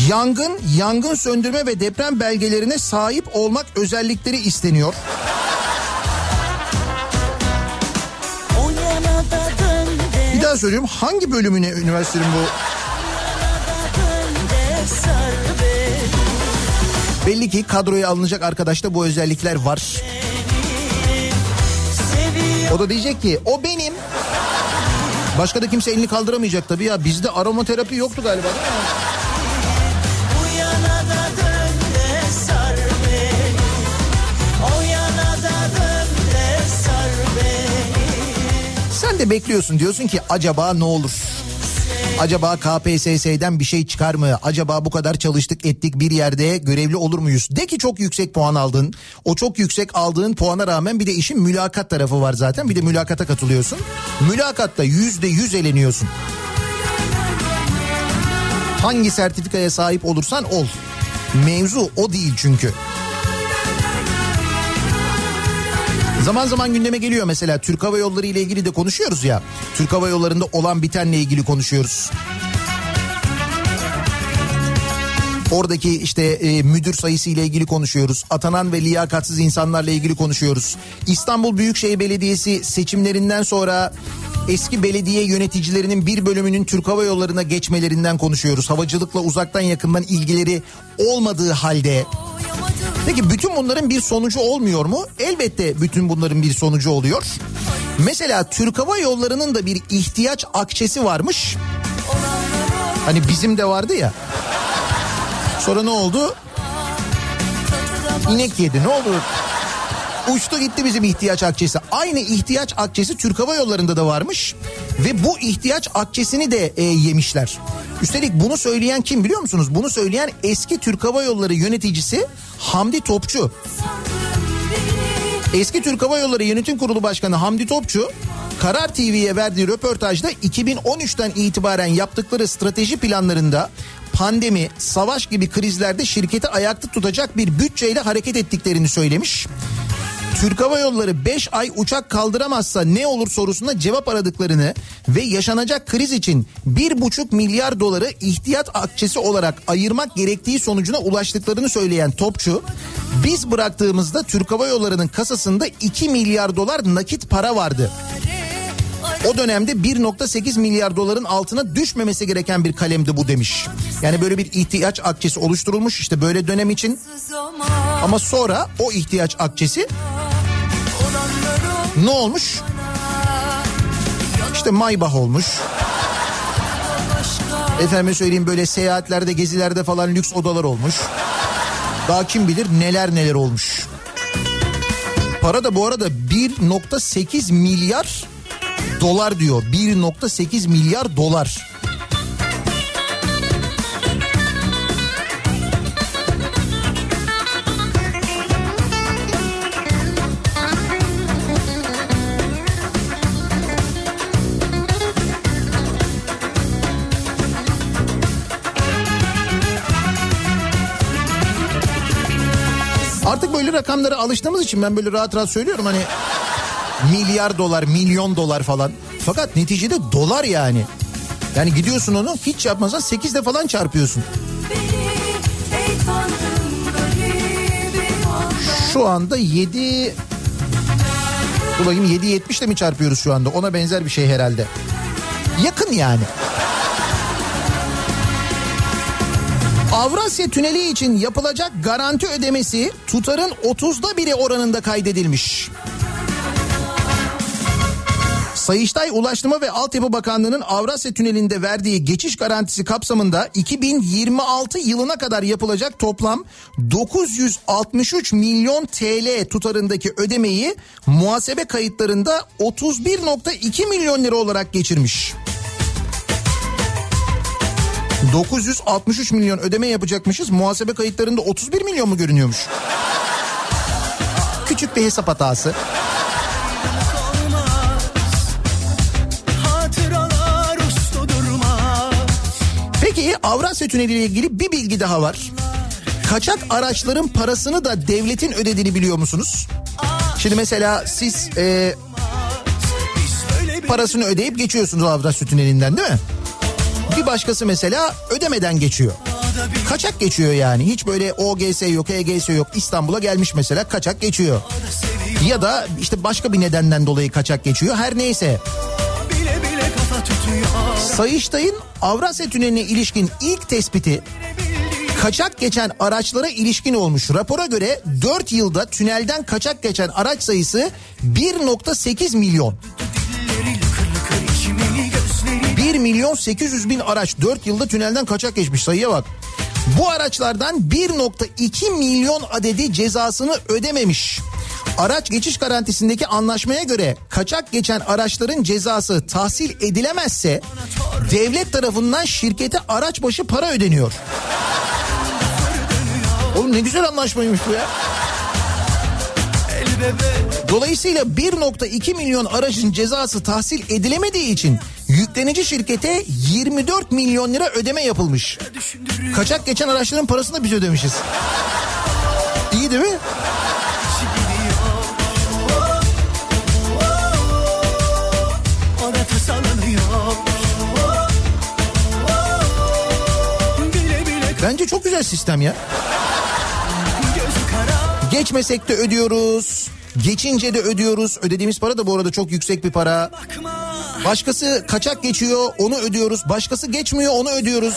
[0.10, 4.94] yangın, yangın söndürme ve deprem belgelerine sahip olmak özellikleri isteniyor.
[10.54, 12.46] Daha söylüyorum hangi bölümüne üniversitenin bu?
[17.28, 20.02] Belli ki kadroya alınacak arkadaşta bu özellikler var.
[22.76, 23.94] O da diyecek ki o benim.
[25.40, 27.04] Başka da kimse elini kaldıramayacak tabii ya.
[27.06, 29.23] Bizde aromaterapi yoktu galiba değil mi?
[39.24, 41.12] De bekliyorsun diyorsun ki acaba ne olur?
[42.20, 44.40] Acaba KPSS'den bir şey çıkar mı?
[44.44, 47.48] Acaba bu kadar çalıştık ettik bir yerde görevli olur muyuz?
[47.52, 48.94] De ki çok yüksek puan aldın.
[49.26, 52.70] O çok yüksek aldığın puana rağmen bir de işin mülakat tarafı var zaten.
[52.70, 53.80] Bir de mülakata katılıyorsun.
[54.32, 56.08] Mülakatta yüzde yüz eleniyorsun.
[58.82, 60.66] Hangi sertifikaya sahip olursan ol.
[61.46, 62.74] Mevzu o değil çünkü.
[66.24, 69.44] Zaman zaman gündeme geliyor mesela Türk Hava Yolları ile ilgili de konuşuyoruz ya.
[69.78, 72.12] Türk Hava Yolları'nda olan bitenle ilgili konuşuyoruz.
[75.52, 78.24] Oradaki işte e, müdür sayısı ile ilgili konuşuyoruz.
[78.30, 80.76] Atanan ve liyakatsiz insanlarla ilgili konuşuyoruz.
[81.08, 83.94] İstanbul Büyükşehir Belediyesi seçimlerinden sonra
[84.50, 88.70] eski belediye yöneticilerinin bir bölümünün Türk Hava Yolları'na geçmelerinden konuşuyoruz.
[88.70, 90.64] Havacılıkla uzaktan yakından ilgileri
[90.98, 92.06] olmadığı halde
[93.06, 95.06] Peki bütün bunların bir sonucu olmuyor mu?
[95.20, 97.24] Elbette bütün bunların bir sonucu oluyor.
[97.98, 101.56] Mesela Türk Hava Yolları'nın da bir ihtiyaç akçesi varmış.
[103.06, 104.14] Hani bizim de vardı ya.
[105.60, 106.36] Sonra ne oldu?
[108.32, 109.22] İnek yedi ne oldu?
[110.32, 111.80] Uçtu gitti bizim ihtiyaç akçesi.
[111.92, 114.56] Aynı ihtiyaç akçesi Türk Hava Yolları'nda da varmış.
[115.00, 117.58] Ve bu ihtiyaç akçesini de e, yemişler.
[118.02, 119.76] Üstelik bunu söyleyen kim biliyor musunuz?
[119.76, 122.28] Bunu söyleyen eski Türk Hava Yolları yöneticisi
[122.60, 123.52] Hamdi Topçu.
[125.54, 128.10] Eski Türk Hava Yolları Yönetim Kurulu Başkanı Hamdi Topçu
[128.64, 133.70] Karar TV'ye verdiği röportajda 2013'ten itibaren yaptıkları strateji planlarında
[134.14, 139.48] pandemi, savaş gibi krizlerde şirketi ayakta tutacak bir bütçeyle hareket ettiklerini söylemiş.
[140.42, 144.74] Türk Hava Yolları 5 ay uçak kaldıramazsa ne olur sorusuna cevap aradıklarını
[145.08, 152.12] ve yaşanacak kriz için 1,5 milyar doları ihtiyat akçesi olarak ayırmak gerektiği sonucuna ulaştıklarını söyleyen
[152.12, 152.62] Topçu,
[153.24, 157.92] biz bıraktığımızda Türk Hava Yolları'nın kasasında 2 milyar dolar nakit para vardı.
[159.28, 163.68] O dönemde 1.8 milyar doların altına düşmemesi gereken bir kalemdi bu demiş.
[164.02, 167.00] Yani böyle bir ihtiyaç akçesi oluşturulmuş işte böyle dönem için.
[168.04, 169.88] Ama sonra o ihtiyaç akçesi
[172.04, 172.62] ne olmuş?
[174.54, 175.46] İşte Maybach olmuş.
[177.82, 180.96] Efendim söyleyeyim böyle seyahatlerde gezilerde falan lüks odalar olmuş.
[182.08, 183.88] Daha kim bilir neler neler olmuş.
[185.42, 188.24] Para da bu arada 1.8 milyar
[189.02, 189.64] dolar diyor.
[189.64, 191.74] 1.8 milyar dolar.
[213.26, 216.02] Artık böyle rakamlara alıştığımız için ben böyle rahat rahat söylüyorum hani
[217.12, 218.92] milyar dolar, milyon dolar falan.
[219.26, 220.86] Fakat neticede dolar yani.
[221.56, 224.24] Yani gidiyorsun onu hiç yapmazsan 8'de falan çarpıyorsun.
[228.94, 230.16] Şu anda 7
[231.80, 233.50] Dur bakayım 7.70 ile mi çarpıyoruz şu anda?
[233.50, 234.66] Ona benzer bir şey herhalde.
[235.64, 236.22] Yakın yani.
[239.94, 245.70] Avrasya Tüneli için yapılacak garanti ödemesi tutarın 30'da biri oranında kaydedilmiş.
[248.64, 256.00] Sayıştay Ulaştırma ve Altyapı Bakanlığı'nın Avrasya Tüneli'nde verdiği geçiş garantisi kapsamında 2026 yılına kadar yapılacak
[256.00, 256.44] toplam
[256.92, 265.34] 963 milyon TL tutarındaki ödemeyi muhasebe kayıtlarında 31.2 milyon lira olarak geçirmiş.
[268.34, 270.50] 963 milyon ödeme yapacakmışız.
[270.50, 272.68] Muhasebe kayıtlarında 31 milyon mu görünüyormuş?
[274.68, 275.74] Küçük bir hesap hatası.
[283.44, 285.52] Avrasya Tüneli ile ilgili bir bilgi daha var.
[286.30, 289.68] Kaçak araçların parasını da devletin ödediğini biliyor musunuz?
[290.40, 291.96] Şimdi mesela siz e,
[293.88, 296.18] parasını ödeyip geçiyorsunuz Avrasya Tüneli'nden değil mi?
[297.18, 299.12] Bir başkası mesela ödemeden geçiyor.
[299.90, 300.86] Kaçak geçiyor yani.
[300.86, 302.68] Hiç böyle OGS yok, EGS yok.
[302.76, 304.62] İstanbul'a gelmiş mesela kaçak geçiyor.
[305.48, 307.96] Ya da işte başka bir nedenden dolayı kaçak geçiyor.
[307.96, 308.60] Her neyse.
[311.16, 314.24] Sayıştay'ın Avrasya Tüneli'ne ilişkin ilk tespiti
[315.22, 317.32] kaçak geçen araçlara ilişkin olmuş.
[317.32, 320.92] Rapora göre 4 yılda tünelden kaçak geçen araç sayısı
[321.24, 322.76] 1.8 milyon.
[325.78, 329.26] 1 milyon 800 bin araç 4 yılda tünelden kaçak geçmiş sayıya bak.
[330.00, 334.40] Bu araçlardan 1.2 milyon adedi cezasını ödememiş.
[334.98, 340.62] Araç geçiş garantisindeki anlaşmaya göre kaçak geçen araçların cezası tahsil edilemezse
[341.32, 344.14] devlet tarafından şirkete araç başı para ödeniyor.
[346.58, 347.86] Oğlum ne güzel anlaşmaymış bu ya.
[350.70, 358.60] Dolayısıyla 1.2 milyon aracın cezası tahsil edilemediği için yüklenici şirkete 24 milyon lira ödeme yapılmış.
[359.36, 361.14] Kaçak geçen araçların parasını biz ödemişiz.
[362.74, 363.18] İyi değil mi?
[374.64, 375.76] Bence çok güzel sistem ya.
[378.32, 379.90] Geçmesek de ödüyoruz.
[380.24, 381.38] Geçince de ödüyoruz.
[381.42, 383.30] Ödediğimiz para da bu arada çok yüksek bir para.
[384.26, 386.50] Başkası kaçak geçiyor onu ödüyoruz.
[386.50, 387.96] Başkası geçmiyor onu ödüyoruz.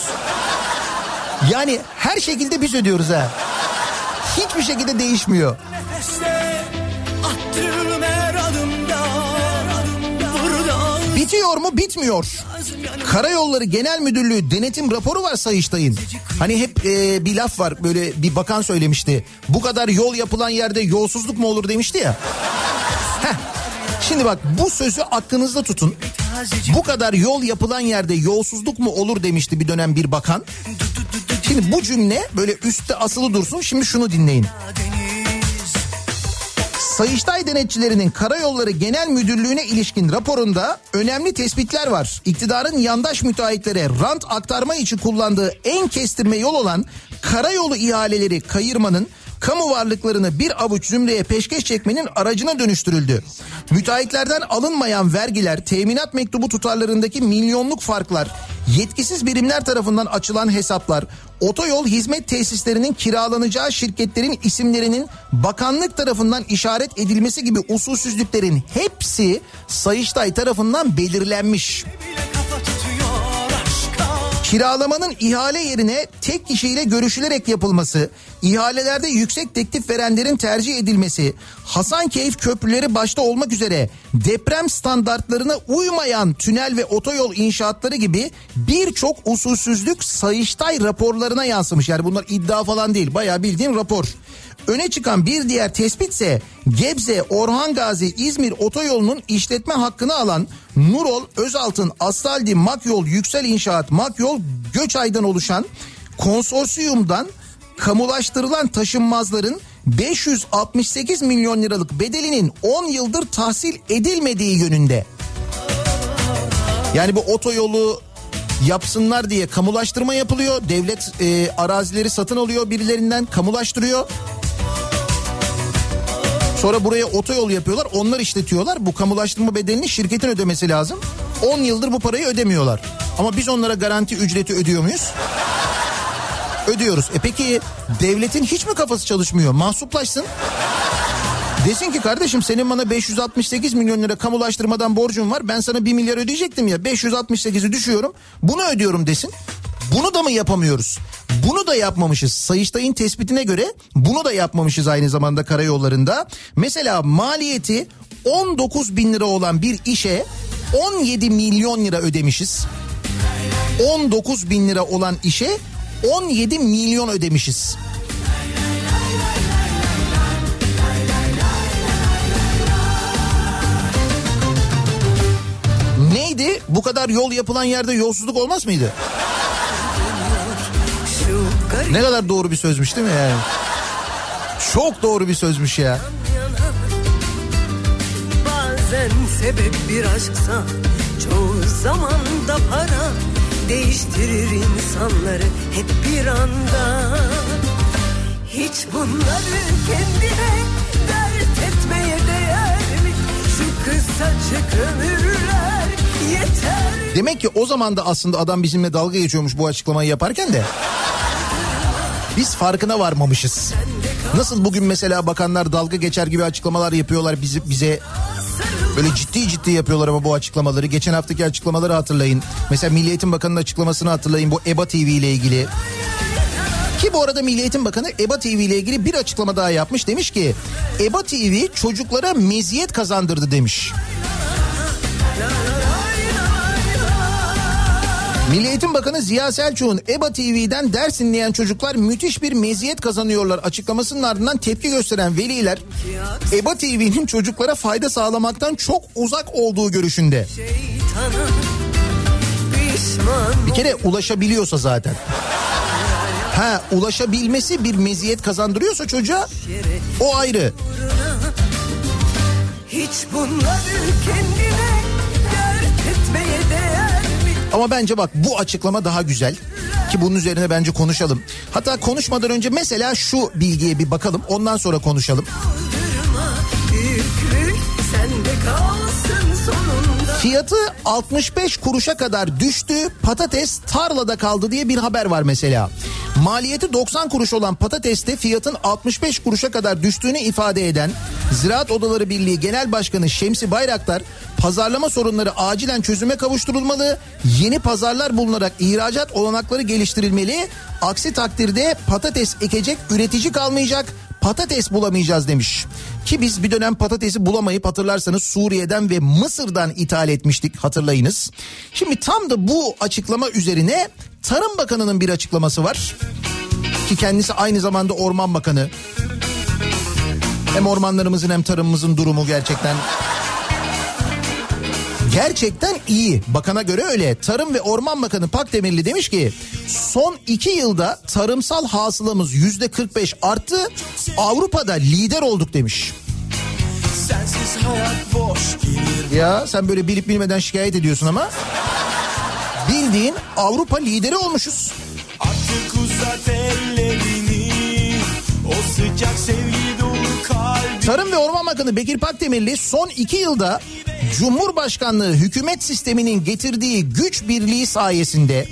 [1.51, 3.31] Yani her şekilde biz ödüyoruz ha.
[4.37, 5.57] Hiçbir şekilde değişmiyor.
[5.71, 6.36] Nefeste
[11.27, 11.77] Bitiyor mu?
[11.77, 12.25] Bitmiyor.
[13.11, 15.97] Karayolları Genel Müdürlüğü denetim raporu var Sayıştay'ın.
[16.39, 19.25] Hani hep e, bir laf var böyle bir bakan söylemişti.
[19.49, 22.17] Bu kadar yol yapılan yerde yolsuzluk mu olur demişti ya.
[23.21, 23.33] Heh.
[24.01, 25.95] Şimdi bak bu sözü aklınızda tutun.
[26.75, 30.43] Bu kadar yol yapılan yerde yolsuzluk mu olur demişti bir dönem bir bakan.
[31.47, 33.61] Şimdi bu cümle böyle üstte asılı dursun.
[33.61, 34.45] Şimdi şunu dinleyin.
[36.97, 42.21] Sayıştay denetçilerinin Karayolları Genel Müdürlüğü'ne ilişkin raporunda önemli tespitler var.
[42.25, 46.85] İktidarın yandaş müteahhitlere rant aktarma için kullandığı en kestirme yol olan
[47.21, 49.07] karayolu ihaleleri kayırmanın
[49.39, 53.23] kamu varlıklarını bir avuç zümreye peşkeş çekmenin aracına dönüştürüldü.
[53.71, 58.27] Müteahhitlerden alınmayan vergiler, teminat mektubu tutarlarındaki milyonluk farklar,
[58.77, 61.05] yetkisiz birimler tarafından açılan hesaplar,
[61.39, 70.97] otoyol hizmet tesislerinin kiralanacağı şirketlerin isimlerinin bakanlık tarafından işaret edilmesi gibi usulsüzlüklerin hepsi Sayıştay tarafından
[70.97, 71.85] belirlenmiş.
[71.85, 72.36] aşka
[74.51, 78.09] Kiralamanın ihale yerine tek kişiyle görüşülerek yapılması,
[78.41, 81.33] ihalelerde yüksek teklif verenlerin tercih edilmesi,
[81.65, 90.03] Hasankeyf köprüleri başta olmak üzere deprem standartlarına uymayan tünel ve otoyol inşaatları gibi birçok usulsüzlük
[90.03, 91.89] Sayıştay raporlarına yansımış.
[91.89, 94.05] Yani bunlar iddia falan değil bayağı bildiğin rapor.
[94.67, 101.91] Öne çıkan bir diğer tespitse Gebze, Orhan Gazi, İzmir otoyolunun işletme hakkını alan Nurol, Özaltın,
[101.99, 104.39] Astaldi, Makyol, Yüksel İnşaat, Makyol,
[104.73, 105.65] Göçay'dan oluşan
[106.17, 107.27] konsorsiyumdan
[107.77, 115.05] kamulaştırılan taşınmazların 568 milyon liralık bedelinin 10 yıldır tahsil edilmediği yönünde.
[116.95, 118.01] Yani bu otoyolu
[118.67, 120.61] yapsınlar diye kamulaştırma yapılıyor.
[120.69, 124.09] Devlet e, arazileri satın alıyor birilerinden kamulaştırıyor.
[126.61, 127.87] Sonra buraya otoyol yapıyorlar.
[127.93, 128.85] Onlar işletiyorlar.
[128.85, 130.99] Bu kamulaştırma bedelini şirketin ödemesi lazım.
[131.45, 132.81] 10 yıldır bu parayı ödemiyorlar.
[133.19, 135.11] Ama biz onlara garanti ücreti ödüyor muyuz?
[136.67, 137.09] Ödüyoruz.
[137.15, 137.59] E peki
[138.01, 139.51] devletin hiç mi kafası çalışmıyor?
[139.51, 140.25] Mahsuplaşsın.
[141.65, 145.47] Desin ki kardeşim senin bana 568 milyon lira kamulaştırmadan borcun var.
[145.47, 146.77] Ben sana 1 milyar ödeyecektim ya.
[146.77, 148.13] 568'i düşüyorum.
[148.43, 149.31] Bunu ödüyorum desin.
[149.91, 150.97] Bunu da mı yapamıyoruz?
[151.47, 152.33] Bunu da yapmamışız.
[152.33, 156.27] Sayıştay'ın tespitine göre bunu da yapmamışız aynı zamanda karayollarında.
[156.55, 157.87] Mesela maliyeti
[158.25, 160.25] 19 bin lira olan bir işe
[160.95, 162.65] 17 milyon lira ödemişiz.
[163.93, 165.57] 19 bin lira olan işe
[166.11, 167.75] 17 milyon ödemişiz.
[176.13, 176.61] Neydi?
[176.69, 178.93] Bu kadar yol yapılan yerde yolsuzluk olmaz mıydı?
[181.91, 183.35] Ne kadar doğru bir sözmüş değil mi yani?
[184.73, 185.99] Çok doğru bir sözmüş ya.
[188.45, 190.63] Bazen sebep bir aşksa
[191.23, 193.11] çoğu zaman da para
[193.69, 197.17] değiştirir insanları hep bir anda.
[198.49, 200.53] Hiç bunları kendine
[201.07, 203.13] dert etmeye değer mi?
[203.57, 205.87] Şu kısacık ömürler
[206.31, 207.15] yeter.
[207.15, 210.63] Demek ki o zaman da aslında adam bizimle dalga geçiyormuş bu açıklamayı yaparken de.
[212.37, 213.73] Biz farkına varmamışız.
[214.35, 217.99] Nasıl bugün mesela bakanlar dalga geçer gibi açıklamalar yapıyorlar bizi bize
[218.97, 220.85] böyle ciddi ciddi yapıyorlar ama bu açıklamaları.
[220.85, 222.43] Geçen haftaki açıklamaları hatırlayın.
[222.69, 225.67] Mesela Milli Eğitim Bakanı'nın açıklamasını hatırlayın bu EBA TV ile ilgili.
[227.01, 230.07] Ki bu arada Milli Eğitim Bakanı EBA TV ile ilgili bir açıklama daha yapmış.
[230.07, 230.55] Demiş ki
[230.99, 233.93] EBA TV çocuklara meziyet kazandırdı demiş.
[238.49, 244.23] Milli Eğitim Bakanı Ziya Selçuk'un EBA TV'den ders dinleyen çocuklar müthiş bir meziyet kazanıyorlar açıklamasının
[244.23, 245.79] ardından tepki gösteren veliler
[246.53, 250.47] EBA TV'nin çocuklara fayda sağlamaktan çok uzak olduğu görüşünde.
[253.67, 255.15] Bir kere ulaşabiliyorsa zaten.
[256.55, 259.47] Ha ulaşabilmesi bir meziyet kazandırıyorsa çocuğa
[260.19, 260.73] o ayrı.
[262.89, 264.86] Hiç bunları kendine
[267.73, 269.55] Ama bence bak bu açıklama daha güzel
[270.11, 271.43] ki bunun üzerine bence konuşalım.
[271.71, 275.45] Hatta konuşmadan önce mesela şu bilgiye bir bakalım ondan sonra konuşalım.
[275.45, 276.53] Kaldırma
[276.91, 277.77] büyüklük
[278.11, 279.06] sende kalsın sonunda.
[280.47, 280.75] Fiyatı
[281.05, 282.93] 65 kuruşa kadar düştü
[283.23, 285.89] patates tarlada kaldı diye bir haber var mesela.
[286.43, 291.11] maliyeti 90 kuruş olan patateste fiyatın 65 kuruşa kadar düştüğünü ifade eden
[291.51, 294.21] Ziraat Odaları Birliği Genel Başkanı Şemsi Bayraktar
[294.57, 297.17] pazarlama sorunları acilen çözüme kavuşturulmalı,
[297.59, 300.67] yeni pazarlar bulunarak ihracat olanakları geliştirilmeli,
[301.01, 304.05] aksi takdirde patates ekecek üretici kalmayacak,
[304.41, 305.85] patates bulamayacağız demiş.
[306.27, 311.51] Ki biz bir dönem patatesi bulamayıp hatırlarsanız Suriye'den ve Mısır'dan ithal etmiştik hatırlayınız.
[311.93, 314.09] Şimdi tam da bu açıklama üzerine
[314.41, 316.15] Tarım Bakanı'nın bir açıklaması var.
[317.09, 318.89] Ki kendisi aynı zamanda Orman Bakanı.
[320.73, 322.95] Hem ormanlarımızın hem tarımımızın durumu gerçekten
[325.37, 326.41] Gerçekten iyi.
[326.47, 327.35] Bakana göre öyle.
[327.35, 329.53] Tarım ve Orman Bakanı Pakdemirli demiş ki
[329.87, 333.87] son iki yılda tarımsal hasılamız yüzde 45 arttı.
[334.37, 336.13] Avrupa'da lider olduk demiş.
[339.35, 341.49] Ya sen böyle bilip bilmeden şikayet ediyorsun ama
[342.89, 344.91] bildiğin Avrupa lideri olmuşuz.
[345.39, 347.71] Artık uzat ellerini
[348.67, 349.86] O sıcak sevgi
[351.05, 353.81] Tarım ve Orman Bakanı Bekir Pakdemirli son iki yılda
[354.37, 358.67] Cumhurbaşkanlığı hükümet sisteminin getirdiği güç birliği sayesinde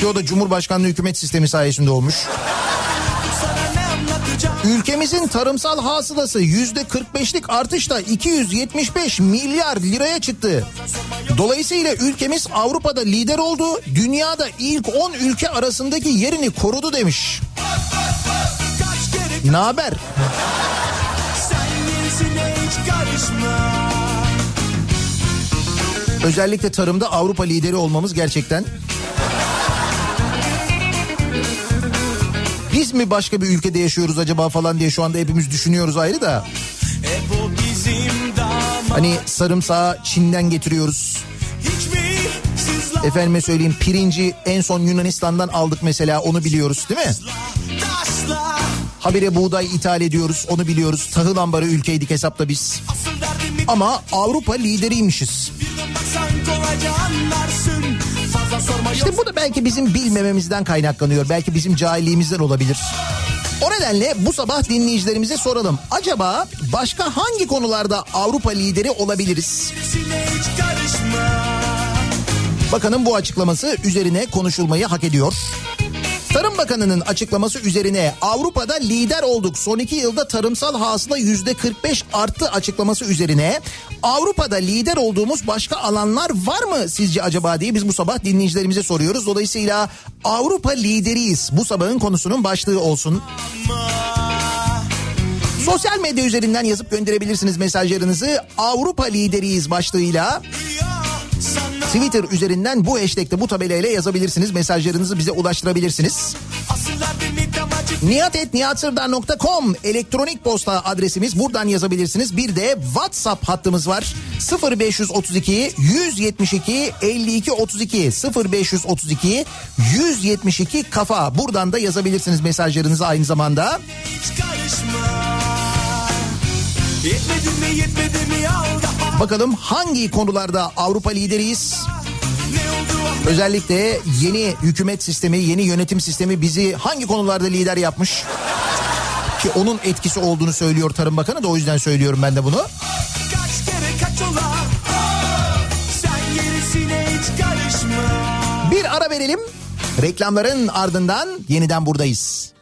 [0.00, 2.14] ki o da Cumhurbaşkanlığı hükümet sistemi sayesinde olmuş.
[4.64, 10.66] Ülkemizin tarımsal hasılası yüzde 45'lik artışla 275 milyar liraya çıktı.
[11.38, 13.80] Dolayısıyla ülkemiz Avrupa'da lider oldu.
[13.94, 17.40] Dünyada ilk 10 ülke arasındaki yerini korudu demiş.
[19.44, 19.92] Ne haber?
[26.24, 28.64] Özellikle tarımda Avrupa lideri olmamız gerçekten
[32.72, 36.44] Biz mi başka bir ülkede yaşıyoruz acaba falan diye şu anda hepimiz düşünüyoruz ayrı da.
[38.88, 41.16] Hani sarımsağı Çin'den getiriyoruz.
[43.04, 47.14] Efendime söyleyeyim pirinci en son Yunanistan'dan aldık mesela onu biliyoruz değil mi?
[49.00, 51.10] Habire buğday ithal ediyoruz onu biliyoruz.
[51.12, 52.82] Tahıl ambarı ülkeydik hesapta biz.
[53.68, 55.50] Ama Avrupa lideriymişiz.
[58.94, 61.28] İşte bu da belki bizim bilmememizden kaynaklanıyor.
[61.28, 62.78] Belki bizim cahilliğimizden olabilir.
[63.62, 65.78] O nedenle bu sabah dinleyicilerimize soralım.
[65.90, 69.72] Acaba başka hangi konularda Avrupa lideri olabiliriz?
[72.72, 75.34] Bakanın bu açıklaması üzerine konuşulmayı hak ediyor.
[76.32, 79.58] Tarım Bakanı'nın açıklaması üzerine Avrupa'da lider olduk.
[79.58, 83.60] Son iki yılda tarımsal hasıla yüzde 45 arttı açıklaması üzerine
[84.02, 89.26] Avrupa'da lider olduğumuz başka alanlar var mı sizce acaba diye biz bu sabah dinleyicilerimize soruyoruz.
[89.26, 89.90] Dolayısıyla
[90.24, 91.50] Avrupa lideriyiz.
[91.52, 93.22] Bu sabahın konusunun başlığı olsun.
[95.64, 98.44] Sosyal medya üzerinden yazıp gönderebilirsiniz mesajlarınızı.
[98.58, 100.42] Avrupa lideriyiz başlığıyla.
[101.40, 104.50] Sana Twitter üzerinden bu hashtag'te bu tabelayla yazabilirsiniz.
[104.50, 106.36] Mesajlarınızı bize ulaştırabilirsiniz.
[108.02, 111.38] niyatetniyatsırdar.com elektronik posta adresimiz.
[111.38, 112.36] Buradan yazabilirsiniz.
[112.36, 114.14] Bir de WhatsApp hattımız var.
[114.62, 118.10] 0532 172 52 32
[118.52, 119.44] 0532
[119.94, 121.38] 172 kafa.
[121.38, 123.80] Buradan da yazabilirsiniz mesajlarınızı aynı zamanda.
[127.04, 128.29] Yetmedi mi yetmedi mi
[129.20, 131.76] Bakalım hangi konularda Avrupa lideriyiz?
[133.26, 138.24] Özellikle yeni hükümet sistemi, yeni yönetim sistemi bizi hangi konularda lider yapmış?
[139.42, 142.56] Ki onun etkisi olduğunu söylüyor Tarım Bakanı da o yüzden söylüyorum ben de bunu.
[143.30, 144.56] kaç kere kaç ola
[146.02, 149.40] Sen gerisine hiç karışma Bir ara verelim.
[150.02, 152.52] Reklamların ardından yeniden buradayız.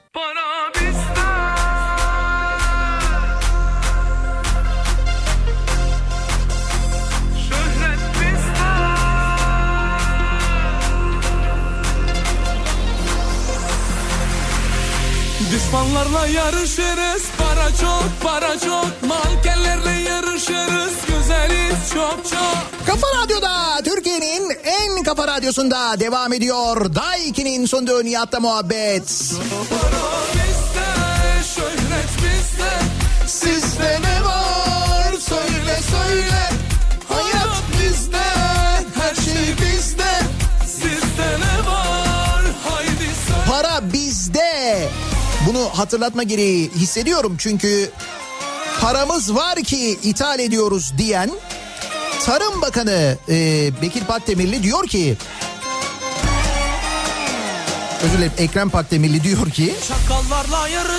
[15.52, 17.22] Düşmanlarla yarışırız.
[17.38, 19.08] Para çok para çok.
[19.08, 20.92] Mankenlerle yarışırız.
[21.06, 22.86] Güzeliz çok çok.
[22.86, 26.94] Kafa Radyo'da Türkiye'nin en kafa radyosunda devam ediyor.
[26.94, 29.32] Daiki'nin sunduğu Nihat'la muhabbet.
[29.70, 30.88] Para bizde
[31.54, 32.70] Şöhret bizde.
[33.26, 33.77] Sizde
[45.74, 47.90] hatırlatma gereği hissediyorum çünkü
[48.80, 51.30] paramız var ki ithal ediyoruz diyen
[52.24, 55.16] Tarım Bakanı e, Bekir Pakdemirli diyor ki
[58.02, 59.74] Özür dilerim Ekrem Pakdemirli diyor ki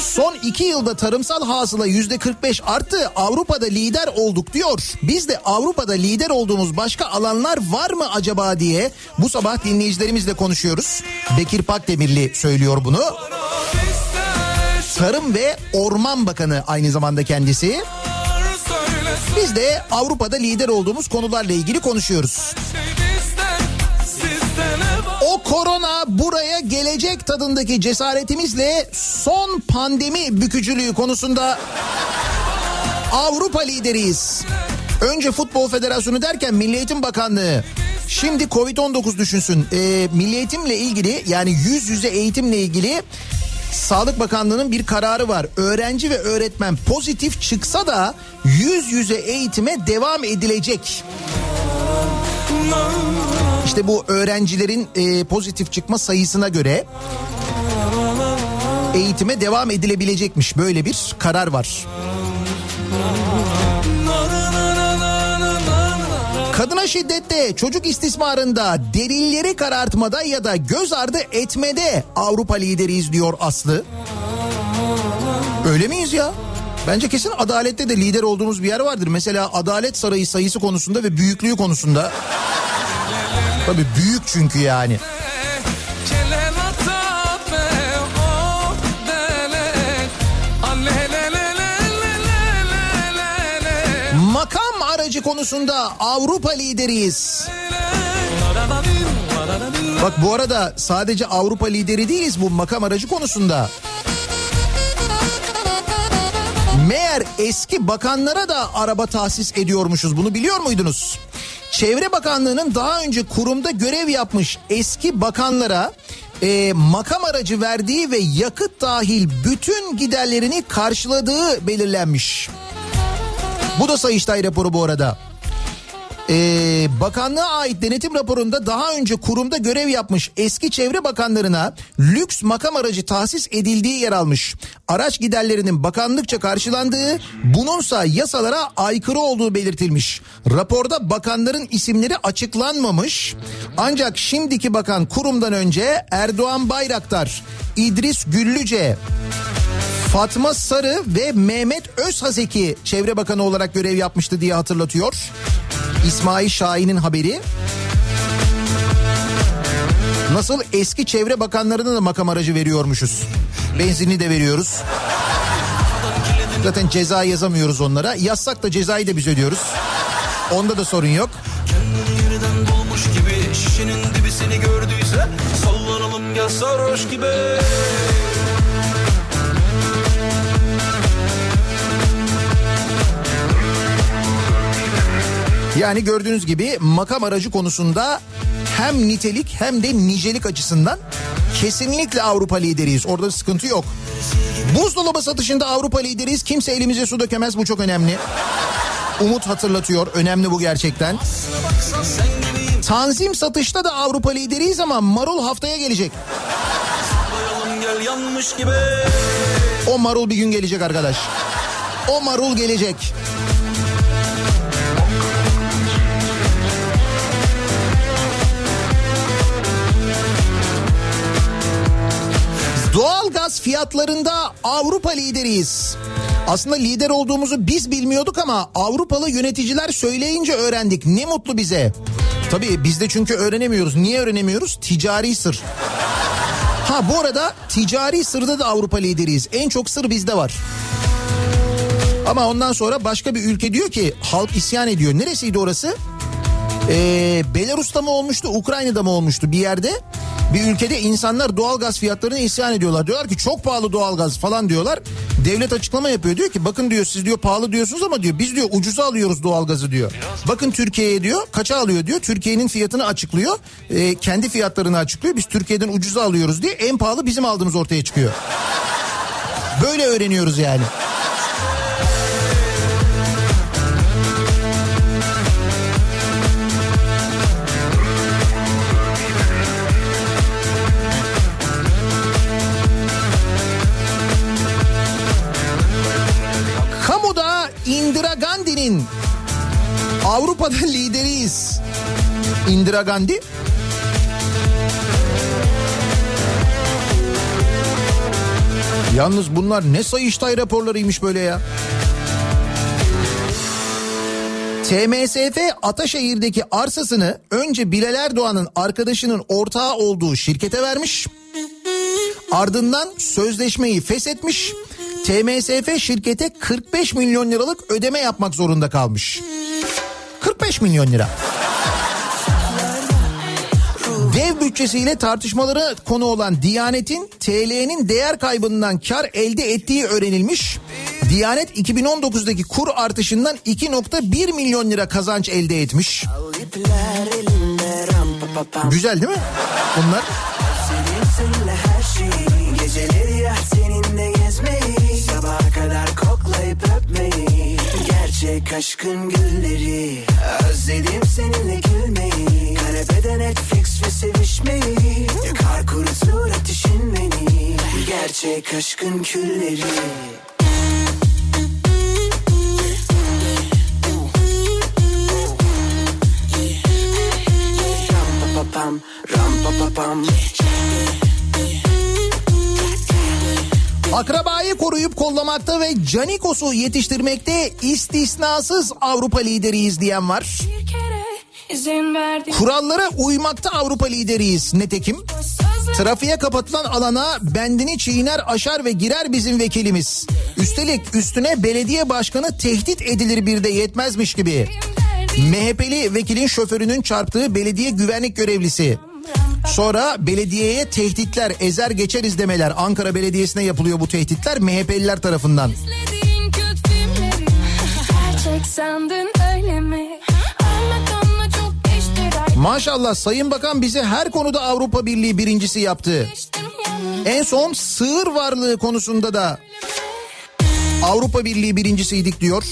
[0.01, 3.11] Son iki yılda tarımsal hasıla yüzde 45 arttı.
[3.15, 4.80] Avrupa'da lider olduk diyor.
[5.03, 11.01] Biz de Avrupa'da lider olduğumuz başka alanlar var mı acaba diye bu sabah dinleyicilerimizle konuşuyoruz.
[11.38, 13.01] Bekir Pakdemirli söylüyor bunu.
[14.97, 17.81] Tarım ve Orman Bakanı aynı zamanda kendisi.
[19.35, 22.53] Biz de Avrupa'da lider olduğumuz konularla ilgili konuşuyoruz.
[25.21, 31.59] O korona buraya gelecek tadındaki cesaretimizle son pandemi bükücülüğü konusunda
[33.11, 34.41] Avrupa lideriyiz.
[35.01, 37.63] Önce Futbol Federasyonu derken Milli Eğitim Bakanlığı.
[38.07, 39.67] Şimdi Covid-19 düşünsün.
[39.71, 43.01] Ee, Milli Eğitimle ilgili yani yüz yüze eğitimle ilgili
[43.72, 45.45] Sağlık Bakanlığı'nın bir kararı var.
[45.57, 48.13] Öğrenci ve öğretmen pozitif çıksa da
[48.45, 51.03] yüz yüze eğitime devam edilecek.
[53.65, 56.86] İşte bu öğrencilerin e, pozitif çıkma sayısına göre
[58.93, 60.57] eğitime devam edilebilecekmiş.
[60.57, 61.86] Böyle bir karar var.
[66.60, 73.84] Kadına şiddette, çocuk istismarında, delilleri karartmada ya da göz ardı etmede Avrupa lideriyiz diyor Aslı.
[75.68, 76.32] Öyle miyiz ya?
[76.88, 79.07] Bence kesin adalette de lider olduğumuz bir yer vardır.
[79.07, 82.12] Mesela Adalet Sarayı sayısı konusunda ve büyüklüğü konusunda.
[83.66, 84.99] Tabii büyük çünkü yani.
[95.10, 97.47] Aracı konusunda Avrupa lideriyiz.
[100.03, 103.70] Bak bu arada sadece Avrupa lideri değiliz bu makam aracı konusunda.
[106.88, 111.20] Meğer eski bakanlara da araba tahsis ediyormuşuz bunu biliyor muydunuz?
[111.72, 115.93] Çevre Bakanlığı'nın daha önce kurumda görev yapmış eski bakanlara
[116.41, 122.49] e, makam aracı verdiği ve yakıt dahil bütün giderlerini karşıladığı belirlenmiş.
[123.80, 125.17] Bu da Sayıştay raporu bu arada.
[126.30, 132.75] Ee, bakanlığa ait denetim raporunda daha önce kurumda görev yapmış eski çevre bakanlarına lüks makam
[132.75, 134.55] aracı tahsis edildiği yer almış.
[134.88, 140.21] Araç giderlerinin bakanlıkça karşılandığı bununsa yasalara aykırı olduğu belirtilmiş.
[140.51, 143.36] Raporda bakanların isimleri açıklanmamış.
[143.77, 147.43] Ancak şimdiki bakan kurumdan önce Erdoğan Bayraktar,
[147.75, 148.97] İdris Güllüce,
[150.14, 155.14] Fatma Sarı ve Mehmet Özhazeki Çevre Bakanı olarak görev yapmıştı diye hatırlatıyor.
[156.07, 157.39] İsmail Şahin'in haberi.
[160.34, 163.24] Nasıl eski çevre bakanlarına da makam aracı veriyormuşuz.
[163.80, 164.76] Benzinli de veriyoruz.
[166.64, 168.16] Zaten ceza yazamıyoruz onlara.
[168.16, 169.62] Yazsak da cezayı da biz ödüyoruz.
[170.51, 171.30] Onda da sorun yok.
[172.72, 175.28] dolmuş gibi Şişenin dibisini gördüyse
[175.64, 177.26] Sallanalım gel sarhoş gibi
[185.80, 188.21] Yani gördüğünüz gibi makam aracı konusunda
[188.77, 190.99] hem nitelik hem de nicelik açısından
[191.61, 193.05] kesinlikle Avrupa lideriyiz.
[193.05, 193.86] Orada sıkıntı yok.
[194.75, 196.43] Buzdolabı satışında Avrupa lideriyiz.
[196.43, 197.57] Kimse elimize su dökemez.
[197.57, 198.17] Bu çok önemli.
[199.21, 200.07] Umut hatırlatıyor.
[200.13, 201.17] Önemli bu gerçekten.
[202.88, 206.11] Tanzim satışta da Avrupa lideriyiz ama marul haftaya gelecek.
[209.88, 211.17] O marul bir gün gelecek arkadaş.
[212.11, 213.13] O marul gelecek.
[223.62, 224.34] Fiyatlarında
[224.64, 225.95] Avrupa lideriyiz.
[226.47, 231.05] Aslında lider olduğumuzu biz bilmiyorduk ama Avrupalı yöneticiler söyleyince öğrendik.
[231.05, 231.93] Ne mutlu bize.
[232.51, 233.95] Tabii biz de çünkü öğrenemiyoruz.
[233.95, 234.80] Niye öğrenemiyoruz?
[234.82, 235.62] Ticari sır.
[236.88, 239.47] Ha bu arada ticari sırda da Avrupa lideriyiz.
[239.53, 240.53] En çok sır bizde var.
[242.28, 245.14] Ama ondan sonra başka bir ülke diyor ki halk isyan ediyor.
[245.14, 245.95] Neresiydi orası?
[246.89, 249.91] Ee, Belarus'ta mı olmuştu, Ukrayna'da mı olmuştu bir yerde?
[250.53, 253.07] Bir ülkede insanlar doğalgaz fiyatlarına isyan ediyorlar.
[253.07, 254.99] Diyorlar ki çok pahalı doğalgaz falan diyorlar.
[255.45, 256.37] Devlet açıklama yapıyor.
[256.37, 259.91] Diyor ki bakın diyor siz diyor pahalı diyorsunuz ama diyor biz diyor ucuza alıyoruz doğalgazı
[259.91, 260.11] diyor.
[260.47, 262.19] Bakın Türkiye'ye diyor kaça alıyor diyor.
[262.19, 263.57] Türkiye'nin fiyatını açıklıyor.
[263.89, 265.35] Ee, kendi fiyatlarını açıklıyor.
[265.35, 268.31] Biz Türkiye'den ucuza alıyoruz diye en pahalı bizim aldığımız ortaya çıkıyor.
[269.83, 270.83] Böyle öğreniyoruz yani.
[288.89, 289.03] Gandhi'nin
[290.25, 291.79] Avrupa'da lideriyiz.
[292.69, 293.41] Indira Gandhi
[299.15, 301.61] Yalnız bunlar ne Sayıştay raporlarıymış böyle ya.
[304.83, 311.27] TMSF Ataşehir'deki arsasını önce Bilal Erdoğan'ın arkadaşının ortağı olduğu şirkete vermiş.
[312.51, 314.73] Ardından sözleşmeyi feshetmiş.
[315.26, 319.41] TMSF şirkete 45 milyon liralık ödeme yapmak zorunda kalmış.
[320.39, 321.30] 45 milyon lira.
[324.36, 330.78] Dev bütçesiyle tartışmalara konu olan Diyanet'in TL'nin değer kaybından kar elde ettiği öğrenilmiş.
[331.30, 336.26] Diyanet 2019'daki kur artışından 2.1 milyon lira kazanç elde etmiş.
[338.91, 339.41] Güzel değil mi?
[339.97, 340.24] Bunlar.
[348.49, 350.23] Gerçek aşkın gülleri
[350.69, 352.73] Özledim seninle gülmeyi.
[352.73, 357.75] Kanepede Netflix ve sevişmeyi Yakar kurutur ateşin beni.
[358.07, 359.81] Gerçek aşkın külleri.
[368.11, 368.99] Ram pa pa pam,
[369.31, 370.25] ram pa pa pam.
[374.14, 380.60] Akrabayı koruyup kollamakta ve Canikos'u yetiştirmekte istisnasız Avrupa lideriyiz diyen var.
[382.57, 385.18] Kurallara uymakta Avrupa lideriyiz netekim.
[385.97, 390.28] Trafiğe kapatılan alana bendini çiğner aşar ve girer bizim vekilimiz.
[390.57, 394.70] Üstelik üstüne belediye başkanı tehdit edilir bir de yetmezmiş gibi.
[395.38, 398.97] MHP'li vekilin şoförünün çarptığı belediye güvenlik görevlisi.
[399.74, 402.74] Sonra belediyeye tehditler ezer geçeriz demeler.
[402.78, 405.72] Ankara Belediyesi'ne yapılıyor bu tehditler MHP'liler tarafından.
[412.57, 416.28] Maşallah Sayın Bakan bizi her konuda Avrupa Birliği birincisi yaptı.
[417.26, 419.59] En son sığır varlığı konusunda da
[421.03, 422.63] Avrupa Birliği birincisiydik diyor.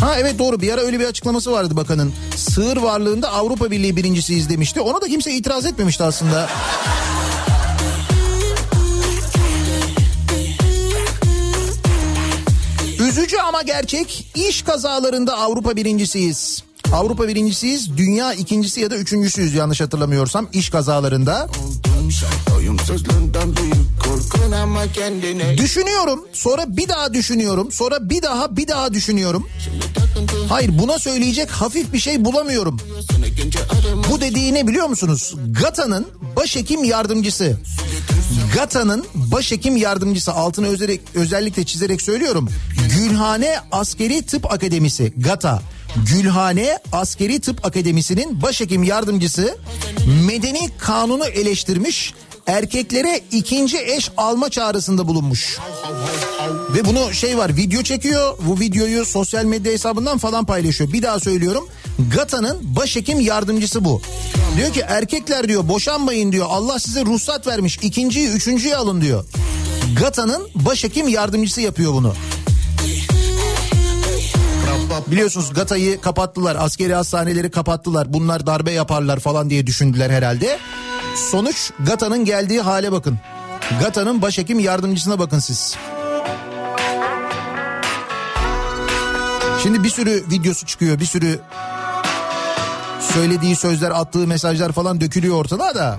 [0.00, 2.12] Ha evet doğru bir ara öyle bir açıklaması vardı bakanın.
[2.54, 4.80] Sığır varlığında Avrupa Birliği birincisiyiz demişti.
[4.80, 6.48] Ona da kimse itiraz etmemişti aslında.
[12.98, 16.62] Üzücü ama gerçek iş kazalarında Avrupa birincisiyiz.
[16.92, 21.48] Avrupa birincisiyiz, dünya ikincisi ya da üçüncüsüyüz yanlış hatırlamıyorsam iş kazalarında.
[25.58, 29.48] Düşünüyorum, sonra bir daha düşünüyorum, sonra bir daha bir daha düşünüyorum.
[30.48, 32.80] Hayır buna söyleyecek hafif bir şey bulamıyorum.
[34.10, 35.34] Bu dediği ne biliyor musunuz?
[35.60, 36.06] GATA'nın
[36.36, 37.58] başhekim yardımcısı.
[38.54, 42.48] GATA'nın başhekim yardımcısı altını özellik, özellikle çizerek söylüyorum.
[42.94, 45.62] Gülhane Askeri Tıp Akademisi GATA.
[46.12, 49.58] Gülhane Askeri Tıp Akademisi'nin başhekim yardımcısı
[50.26, 52.14] medeni kanunu eleştirmiş.
[52.46, 55.58] Erkeklere ikinci eş alma çağrısında bulunmuş.
[56.74, 58.38] Ve bunu şey var video çekiyor.
[58.40, 60.92] Bu videoyu sosyal medya hesabından falan paylaşıyor.
[60.92, 61.68] Bir daha söylüyorum.
[62.14, 64.02] GATA'nın başhekim yardımcısı bu.
[64.56, 66.46] Diyor ki erkekler diyor boşanmayın diyor.
[66.48, 67.78] Allah size ruhsat vermiş.
[67.82, 69.24] İkinciyi üçüncüyü alın diyor.
[70.00, 72.14] GATA'nın başhekim yardımcısı yapıyor bunu.
[75.06, 76.56] Biliyorsunuz GATA'yı kapattılar.
[76.60, 78.12] Askeri hastaneleri kapattılar.
[78.12, 80.58] Bunlar darbe yaparlar falan diye düşündüler herhalde.
[81.14, 83.18] Sonuç GATA'nın geldiği hale bakın.
[83.80, 85.76] GATA'nın başhekim yardımcısına bakın siz.
[89.62, 91.00] Şimdi bir sürü videosu çıkıyor.
[91.00, 91.40] Bir sürü
[93.00, 95.98] söylediği sözler, attığı mesajlar falan dökülüyor ortalığa da.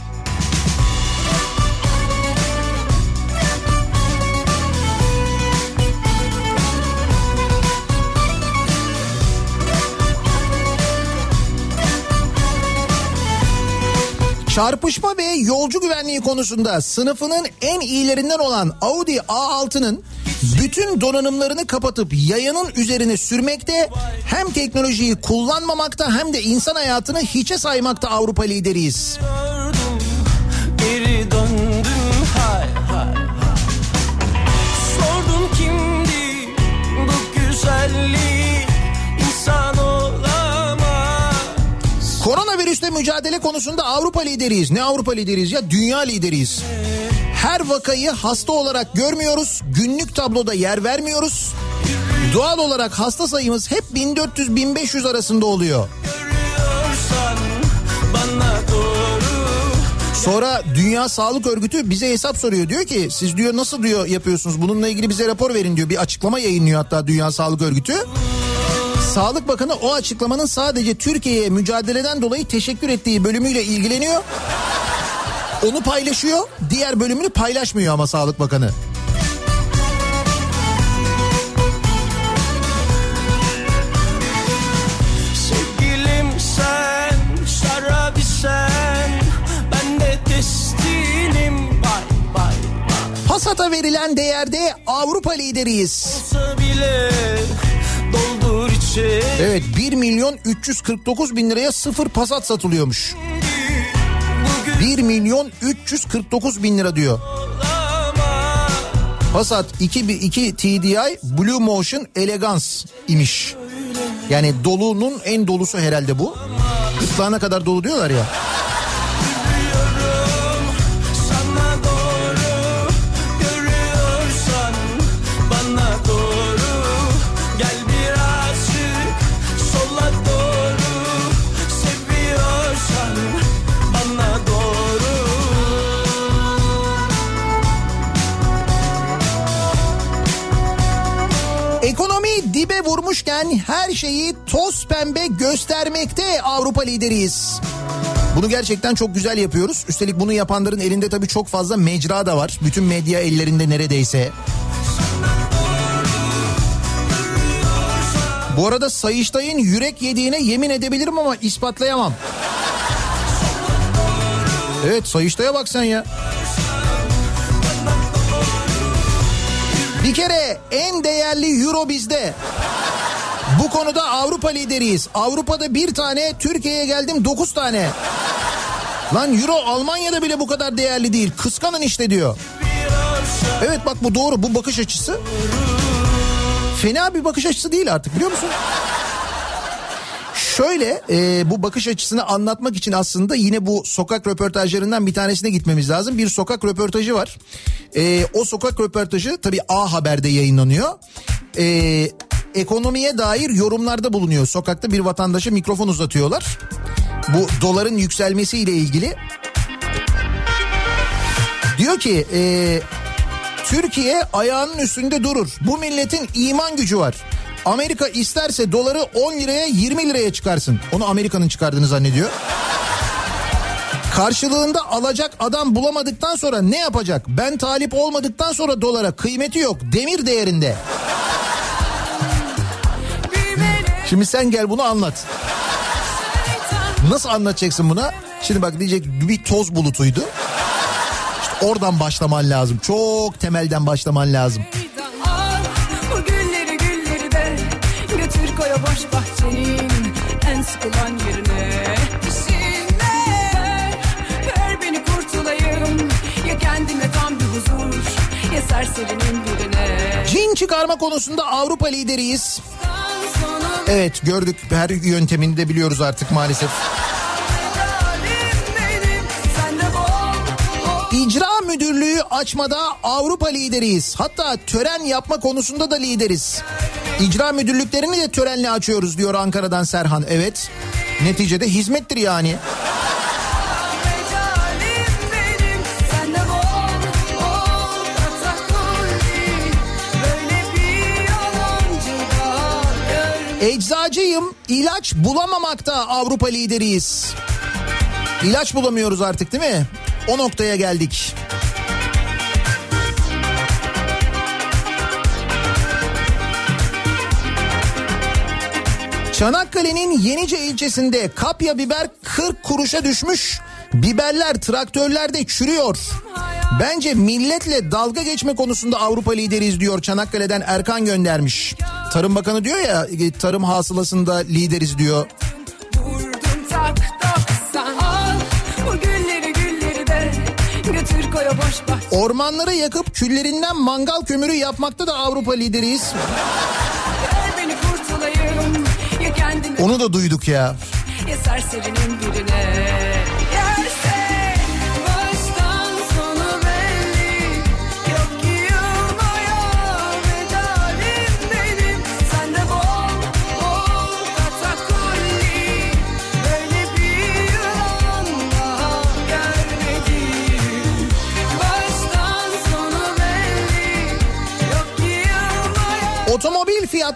[14.56, 20.04] Çarpışma ve yolcu güvenliği konusunda sınıfının en iyilerinden olan Audi A6'nın
[20.62, 23.90] bütün donanımlarını kapatıp yayanın üzerine sürmekte
[24.26, 29.20] hem teknolojiyi kullanmamakta hem de insan hayatını hiçe saymakta Avrupa lideriyiz.
[30.78, 33.28] Geri döndüm hay hay hay.
[34.98, 36.50] Sordum kimdi
[37.08, 38.35] bu güzellik
[42.76, 44.72] Koronavirüsle mücadele konusunda Avrupa lideriyiz.
[44.72, 46.64] Ne Avrupa lideriyiz ya dünya lideriyiz.
[47.34, 49.62] Her vakayı hasta olarak görmüyoruz.
[49.76, 51.54] Günlük tabloda yer vermiyoruz.
[52.34, 55.88] Doğal olarak hasta sayımız hep 1400-1500 arasında oluyor.
[60.14, 62.70] Sonra Dünya Sağlık Örgütü bize hesap soruyor.
[62.70, 65.90] Diyor ki siz diyor nasıl diyor yapıyorsunuz bununla ilgili bize rapor verin diyor.
[65.90, 67.94] Bir açıklama yayınlıyor hatta Dünya Sağlık Örgütü.
[69.16, 74.24] Sağlık Bakanı o açıklamanın sadece Türkiye'ye mücadeleden dolayı teşekkür ettiği bölümüyle ilgileniyor.
[75.68, 78.70] Onu paylaşıyor, diğer bölümünü paylaşmıyor ama Sağlık Bakanı.
[85.34, 86.30] Sevgilim.
[93.28, 96.22] Pasata verilen değerde Avrupa lideriyiz.
[96.22, 97.10] Olsa bile
[98.14, 98.45] doldu
[99.42, 103.16] Evet 1 milyon 349 bin liraya sıfır Passat satılıyormuş.
[104.82, 107.20] 1 milyon 349 bin lira diyor.
[109.34, 112.66] Passat 2, 2 TDI Blue Motion Elegance
[113.08, 113.56] imiş.
[114.30, 116.36] Yani dolunun en dolusu herhalde bu.
[117.00, 118.26] Gırtlağına kadar dolu diyorlar ya.
[142.66, 147.62] Dibe vurmuşken her şeyi toz pembe göstermekte Avrupa lideriyiz.
[148.36, 149.86] Bunu gerçekten çok güzel yapıyoruz.
[149.90, 152.60] Üstelik bunu yapanların elinde tabii çok fazla mecra da var.
[152.62, 154.32] Bütün medya ellerinde neredeyse.
[158.58, 162.14] Bu arada Sayıştay'ın yürek yediğine yemin edebilirim ama ispatlayamam.
[164.86, 166.04] Evet Sayıştay'a bak sen ya.
[170.06, 172.34] Bir kere en değerli euro bizde.
[173.64, 175.10] Bu konuda Avrupa lideriyiz.
[175.14, 177.90] Avrupa'da bir tane, Türkiye'ye geldim dokuz tane.
[179.14, 181.32] Lan euro Almanya'da bile bu kadar değerli değil.
[181.38, 182.38] Kıskanın işte diyor.
[183.66, 185.20] Evet bak bu doğru bu bakış açısı.
[186.82, 188.50] Fena bir bakış açısı değil artık biliyor musun?
[190.58, 195.90] Şöyle e, bu bakış açısını anlatmak için aslında yine bu sokak röportajlarından bir tanesine gitmemiz
[195.90, 196.18] lazım.
[196.18, 197.38] Bir sokak röportajı var.
[197.96, 200.90] E, o sokak röportajı tabii A Haber'de yayınlanıyor.
[201.58, 202.08] E,
[202.56, 204.46] ekonomiye dair yorumlarda bulunuyor.
[204.48, 206.60] Sokakta bir vatandaşa mikrofon uzatıyorlar.
[207.34, 209.16] Bu doların yükselmesiyle ilgili.
[211.78, 212.80] Diyor ki e,
[213.66, 215.50] Türkiye ayağının üstünde durur.
[215.62, 217.16] Bu milletin iman gücü var.
[217.66, 220.80] Amerika isterse doları 10 liraya 20 liraya çıkarsın.
[220.92, 222.30] Onu Amerika'nın çıkardığını zannediyor.
[224.16, 227.26] Karşılığında alacak adam bulamadıktan sonra ne yapacak?
[227.28, 229.78] Ben talip olmadıktan sonra dolara kıymeti yok.
[229.82, 230.76] Demir değerinde.
[234.10, 235.26] Şimdi sen gel bunu anlat.
[237.10, 238.12] Nasıl anlatacaksın buna?
[238.42, 240.24] Şimdi bak diyecek bir toz bulutuydu.
[241.42, 242.78] İşte oradan başlaman lazım.
[242.78, 244.64] Çok temelden başlaman lazım.
[248.96, 250.14] Boş bahçenin
[250.48, 251.86] en sıkılan yerine.
[252.24, 253.04] Şimdi
[254.48, 256.10] ver, beni kurtulayım
[256.48, 257.96] ya kendime tam bir huzur
[258.56, 260.24] ya serserinin birine.
[260.28, 262.62] Cin çıkarma konusunda Avrupa lideriyiz.
[263.88, 266.70] Evet gördük her yöntemini de biliyoruz artık maalesef.
[271.26, 274.16] halim müdürlüğü açmada Avrupa lideriyiz.
[274.16, 276.62] Hatta tören yapma konusunda da lideriz.
[277.20, 280.26] İcra müdürlüklerini de törenle açıyoruz diyor Ankara'dan Serhan.
[280.30, 280.70] Evet.
[281.24, 282.56] Neticede hizmettir yani.
[293.62, 297.34] Eczacıyım ilaç bulamamakta Avrupa lideriyiz.
[298.44, 299.86] İlaç bulamıyoruz artık değil mi?
[300.28, 301.36] O noktaya geldik.
[309.34, 313.60] Çanakkale'nin Yenice ilçesinde kapya biber 40 kuruşa düşmüş.
[313.94, 315.98] Biberler traktörlerde çürüyor.
[316.80, 321.76] Bence milletle dalga geçme konusunda Avrupa lideriyiz diyor Çanakkale'den Erkan göndermiş.
[322.14, 325.28] Tarım Bakanı diyor ya e, tarım hasılasında lideriz diyor.
[332.12, 336.14] Ormanları yakıp küllerinden mangal kömürü yapmakta da Avrupa lideriyiz.
[339.82, 340.76] Onu da duyduk ya.
[341.30, 342.55] ya serserinin birine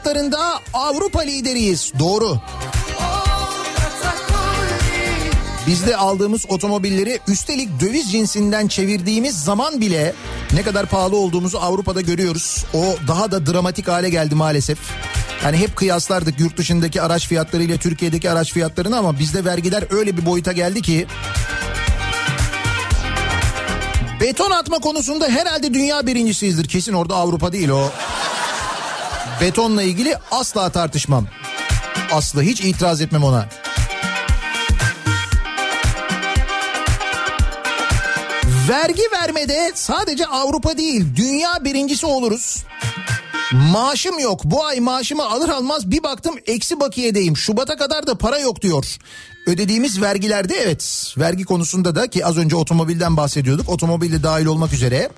[0.04, 1.94] fiyatlarında Avrupa lideriyiz.
[2.00, 2.40] Doğru.
[5.68, 10.14] Bizde aldığımız otomobilleri üstelik döviz cinsinden çevirdiğimiz zaman bile
[10.54, 12.66] ne kadar pahalı olduğumuzu Avrupa'da görüyoruz.
[12.74, 14.80] O daha da dramatik hale geldi maalesef.
[15.44, 20.18] Yani hep kıyaslardık yurt dışındaki araç fiyatları ile Türkiye'deki araç fiyatlarını ama bizde vergiler öyle
[20.18, 21.08] bir boyuta geldi ki
[24.22, 26.68] Beton atma konusunda herhalde dünya birincisiyizdir.
[26.68, 27.92] Kesin orada Avrupa değil o.
[29.42, 31.28] Betonla ilgili asla tartışmam.
[32.12, 33.46] Aslı hiç itiraz etmem ona.
[38.70, 42.64] Vergi vermede sadece Avrupa değil dünya birincisi oluruz.
[43.52, 48.40] Maaşım yok bu ay maaşımı alır almaz bir baktım eksi bakiyedeyim Şubat'a kadar da para
[48.40, 48.86] yok diyor.
[49.48, 55.10] Ödediğimiz vergilerde evet vergi konusunda da ki az önce otomobilden bahsediyorduk otomobilde dahil olmak üzere.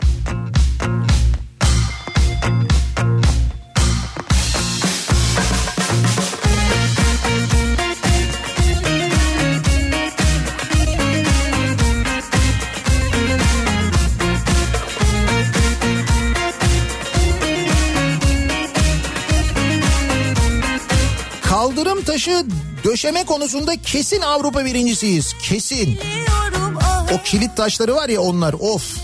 [22.22, 22.46] Taşı
[22.84, 25.36] döşeme konusunda kesin Avrupa birincisiyiz.
[25.44, 26.00] Kesin.
[27.14, 28.98] O kilit taşları var ya onlar of.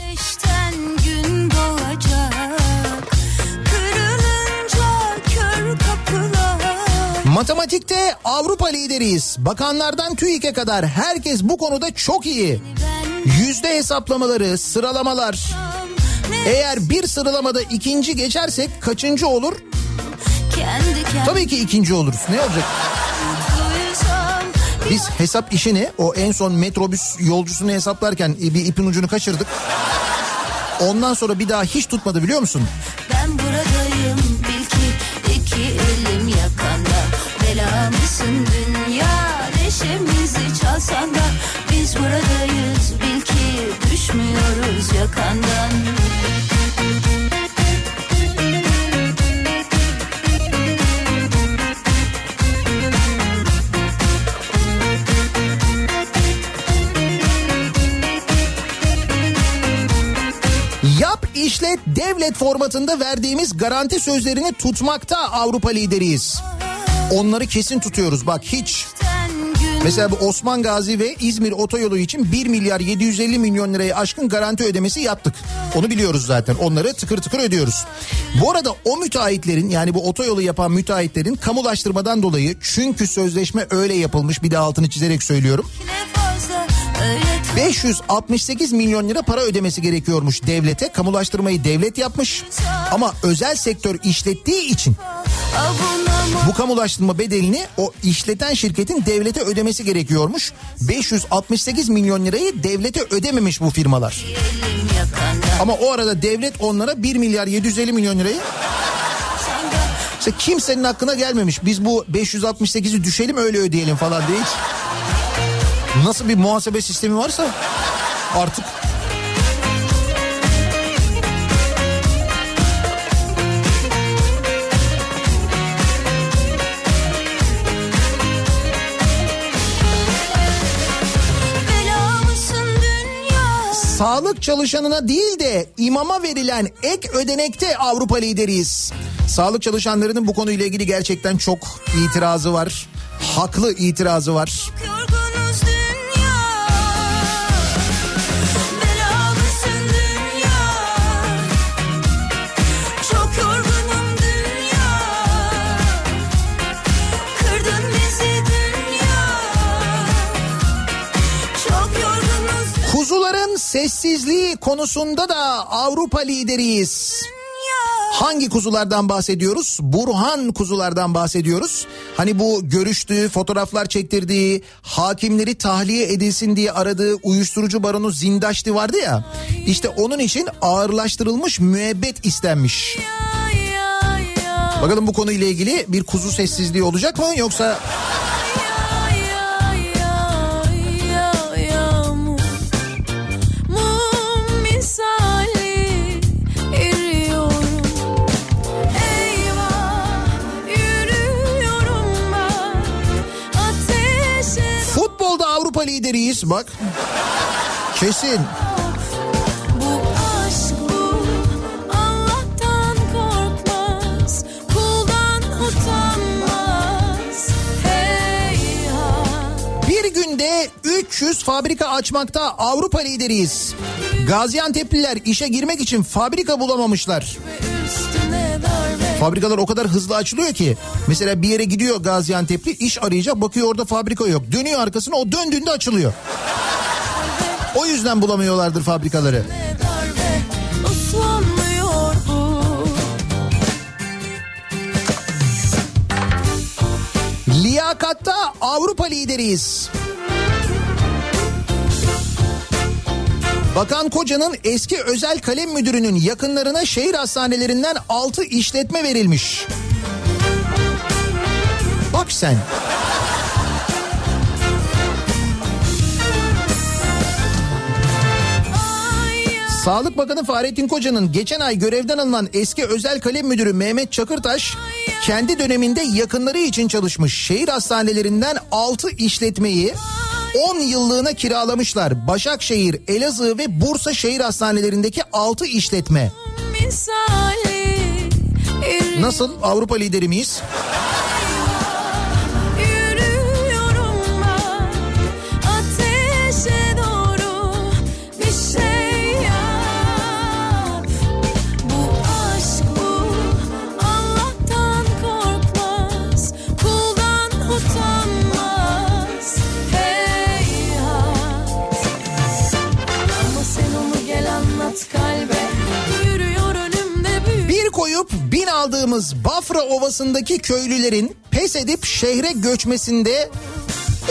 [7.25, 9.35] Matematikte Avrupa lideriyiz.
[9.39, 12.61] Bakanlardan TÜİK'e kadar herkes bu konuda çok iyi.
[13.39, 15.45] Yüzde hesaplamaları, sıralamalar.
[16.45, 19.53] Eğer bir sıralamada ikinci geçersek kaçıncı olur?
[21.25, 22.19] Tabii ki ikinci oluruz.
[22.29, 22.63] Ne olacak?
[24.89, 29.47] Biz hesap işini o en son metrobüs yolcusunu hesaplarken bir ipin ucunu kaçırdık.
[30.79, 32.61] Ondan sonra bir daha hiç tutmadı biliyor musun?
[33.13, 34.87] Ben buradayım bil ki
[35.35, 36.97] iki elim yakanda
[37.43, 39.07] Bela mısın dünya
[39.63, 41.23] neşemizi çalsan da
[41.71, 45.71] Biz buradayız bil ki düşmüyoruz yakandan
[62.07, 66.41] devlet formatında verdiğimiz garanti sözlerini tutmakta Avrupa lideriyiz.
[67.11, 68.85] Onları kesin tutuyoruz bak hiç.
[69.83, 74.63] Mesela bu Osman Gazi ve İzmir otoyolu için 1 milyar 750 milyon lirayı aşkın garanti
[74.63, 75.33] ödemesi yaptık.
[75.75, 76.55] Onu biliyoruz zaten.
[76.55, 77.85] Onları tıkır tıkır ödüyoruz.
[78.41, 84.43] Bu arada o müteahhitlerin yani bu otoyolu yapan müteahhitlerin kamulaştırmadan dolayı çünkü sözleşme öyle yapılmış
[84.43, 85.65] bir de altını çizerek söylüyorum.
[86.13, 86.67] fazla
[87.05, 90.91] öyle 568 milyon lira para ödemesi gerekiyormuş devlete.
[90.91, 92.43] Kamulaştırmayı devlet yapmış.
[92.91, 94.95] Ama özel sektör işlettiği için
[96.47, 100.53] bu kamulaştırma bedelini o işleten şirketin devlete ödemesi gerekiyormuş.
[100.81, 104.25] 568 milyon lirayı devlete ödememiş bu firmalar.
[105.61, 108.37] Ama o arada devlet onlara 1 milyar 750 milyon lirayı
[110.31, 111.65] kimsenin hakkına gelmemiş.
[111.65, 114.47] Biz bu 568'i düşelim öyle ödeyelim falan diye hiç.
[116.05, 117.55] Nasıl bir muhasebe sistemi varsa
[118.35, 118.65] artık
[133.97, 138.91] Sağlık çalışanına değil de imama verilen ek ödenekte Avrupa lideriyiz.
[139.27, 141.59] Sağlık çalışanlarının bu konuyla ilgili gerçekten çok
[142.05, 142.87] itirazı var.
[143.35, 144.71] Haklı itirazı var.
[163.27, 165.35] Kuzuların sessizliği konusunda da
[165.69, 167.23] Avrupa lideriyiz.
[168.11, 169.79] Hangi kuzulardan bahsediyoruz?
[169.81, 171.87] Burhan kuzulardan bahsediyoruz.
[172.17, 179.25] Hani bu görüştüğü, fotoğraflar çektirdiği, hakimleri tahliye edilsin diye aradığı uyuşturucu baronu Zindaşti vardı ya.
[179.65, 182.97] İşte onun için ağırlaştırılmış müebbet istenmiş.
[184.81, 187.79] Bakalım bu konuyla ilgili bir kuzu sessizliği olacak mı yoksa
[205.87, 206.65] lideriyiz bak.
[207.95, 208.41] Kesin.
[220.27, 223.73] Günde 300 fabrika açmakta Avrupa lideriyiz.
[224.27, 227.37] Gaziantep'liler işe girmek için fabrika bulamamışlar.
[227.85, 228.46] Üstüne
[229.19, 230.77] Fabrikalar o kadar hızlı açılıyor ki.
[231.07, 234.51] Mesela bir yere gidiyor Gaziantep'li iş arayacak bakıyor orada fabrika yok.
[234.51, 236.13] Dönüyor arkasına o döndüğünde açılıyor.
[237.75, 239.43] O yüzden bulamıyorlardır fabrikaları.
[247.63, 249.89] Liyakatta Avrupa lideriyiz.
[253.77, 259.65] Bakan Koca'nın eski özel kalem müdürünün yakınlarına şehir hastanelerinden 6 işletme verilmiş.
[262.13, 262.57] Bak sen.
[269.83, 274.75] Sağlık Bakanı Fahrettin Koca'nın geçen ay görevden alınan eski özel kalem müdürü Mehmet Çakırtaş
[275.23, 279.93] kendi döneminde yakınları için çalışmış şehir hastanelerinden 6 işletmeyi
[280.55, 282.27] 10 yıllığına kiralamışlar.
[282.27, 286.31] Başakşehir, Elazığ ve Bursa şehir hastanelerindeki 6 işletme.
[286.71, 287.97] Misali
[289.19, 290.61] Nasıl Avrupa lideri miyiz?
[318.07, 323.49] Koyup bin aldığımız Bafra Ovası'ndaki köylülerin pes edip şehre göçmesinde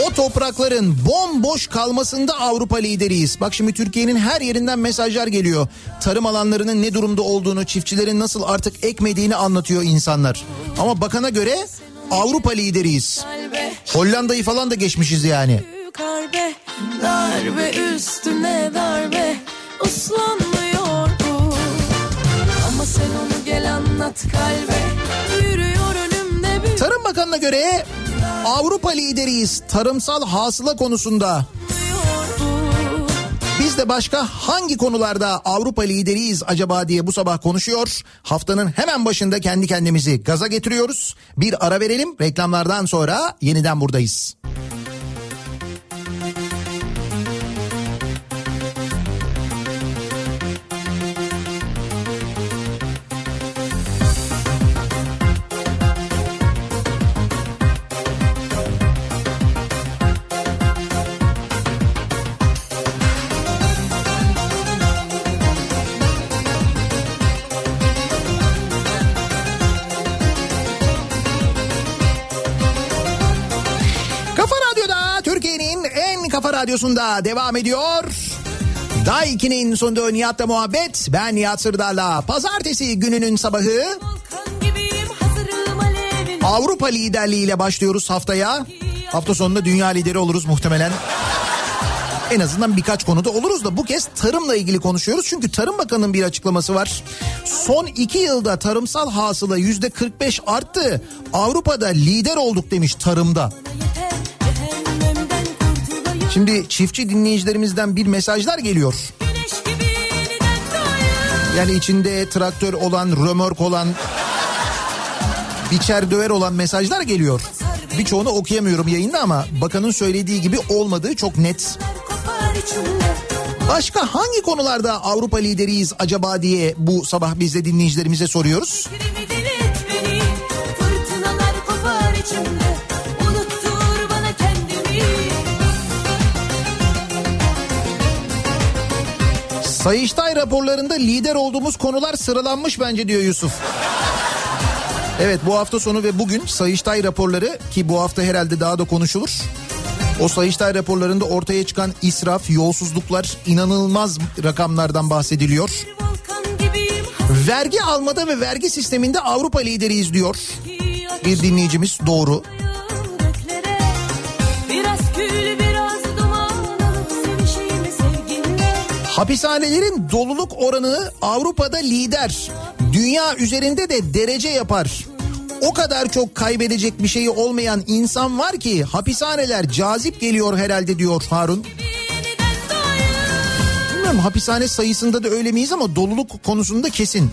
[0.05, 3.41] o toprakların bomboş kalmasında Avrupa lideriyiz.
[3.41, 5.67] Bak şimdi Türkiye'nin her yerinden mesajlar geliyor.
[6.01, 10.45] Tarım alanlarının ne durumda olduğunu, çiftçilerin nasıl artık ekmediğini anlatıyor insanlar.
[10.79, 11.67] Ama bakana göre
[12.11, 13.25] Avrupa lideriyiz.
[13.87, 15.63] Hollanda'yı falan da geçmişiz yani.
[15.97, 16.53] Harbe,
[17.01, 19.35] darbe üstüne darbe
[19.85, 20.56] uslanmıyor
[24.07, 25.47] anlat kalbe.
[25.47, 27.85] Yürüyor önümde bir Tarım Bakanı'na göre
[28.45, 31.45] Avrupa lideriyiz tarımsal hasıla konusunda.
[33.59, 38.01] Biz de başka hangi konularda Avrupa lideriyiz acaba diye bu sabah konuşuyor.
[38.23, 41.15] Haftanın hemen başında kendi kendimizi gaza getiriyoruz.
[41.37, 44.35] Bir ara verelim reklamlardan sonra yeniden buradayız.
[44.43, 44.66] Kafa
[76.77, 78.03] radyosunda devam ediyor.
[79.05, 81.07] Daiki'nin sunduğu Nihat'la muhabbet.
[81.09, 82.21] Ben Nihat Sırdar'la.
[82.21, 83.99] Pazartesi gününün sabahı
[84.61, 85.07] gibiyim.
[86.43, 88.65] Avrupa liderliğiyle başlıyoruz haftaya.
[89.11, 90.91] Hafta sonunda dünya lideri oluruz muhtemelen.
[92.31, 95.25] En azından birkaç konuda oluruz da bu kez tarımla ilgili konuşuyoruz.
[95.29, 97.03] Çünkü Tarım Bakanı'nın bir açıklaması var.
[97.45, 101.01] Son iki yılda tarımsal hasıla yüzde 45 arttı.
[101.33, 103.51] Avrupa'da lider olduk demiş tarımda.
[106.37, 108.93] Şimdi çiftçi dinleyicilerimizden bir mesajlar geliyor.
[111.57, 113.87] Yani içinde traktör olan, römork olan,
[115.71, 117.41] biçer döver olan mesajlar geliyor.
[117.99, 121.79] Birçoğunu okuyamıyorum yayında ama bakanın söylediği gibi olmadığı çok net.
[123.69, 128.87] Başka hangi konularda Avrupa lideriyiz acaba diye bu sabah biz de dinleyicilerimize soruyoruz.
[139.87, 143.51] Sayıştay raporlarında lider olduğumuz konular sıralanmış bence diyor Yusuf.
[145.21, 149.29] Evet bu hafta sonu ve bugün Sayıştay raporları ki bu hafta herhalde daha da konuşulur.
[150.21, 155.69] O Sayıştay raporlarında ortaya çıkan israf, yolsuzluklar inanılmaz rakamlardan bahsediliyor.
[157.47, 160.35] Vergi almada ve vergi sisteminde Avrupa lideriyiz diyor.
[161.25, 162.43] Bir dinleyicimiz doğru.
[169.17, 172.51] Hapishanelerin doluluk oranı Avrupa'da lider.
[172.93, 175.05] Dünya üzerinde de derece yapar.
[175.61, 181.23] O kadar çok kaybedecek bir şeyi olmayan insan var ki hapishaneler cazip geliyor herhalde diyor
[181.29, 181.65] Harun.
[183.93, 187.31] Bilmiyorum hapishane sayısında da öyle miyiz ama doluluk konusunda kesin.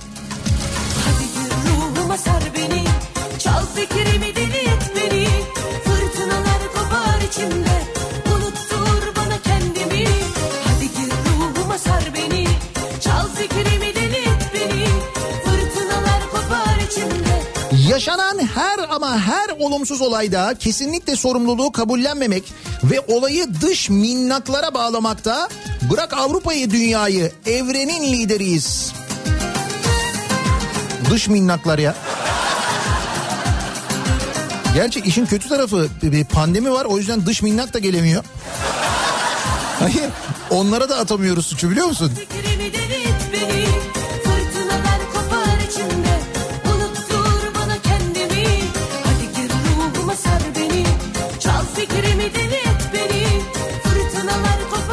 [17.95, 22.53] Yaşanan her ama her olumsuz olayda kesinlikle sorumluluğu kabullenmemek
[22.85, 25.49] ve olayı dış minnaklara bağlamakta
[25.91, 28.93] bırak Avrupa'yı dünyayı evrenin lideriyiz.
[31.11, 31.95] Dış minnaklar ya.
[34.75, 38.25] Gerçi işin kötü tarafı bir pandemi var o yüzden dış minnak da gelemiyor.
[39.79, 40.11] Hayır
[40.51, 42.13] onlara da atamıyoruz suçu biliyor musun?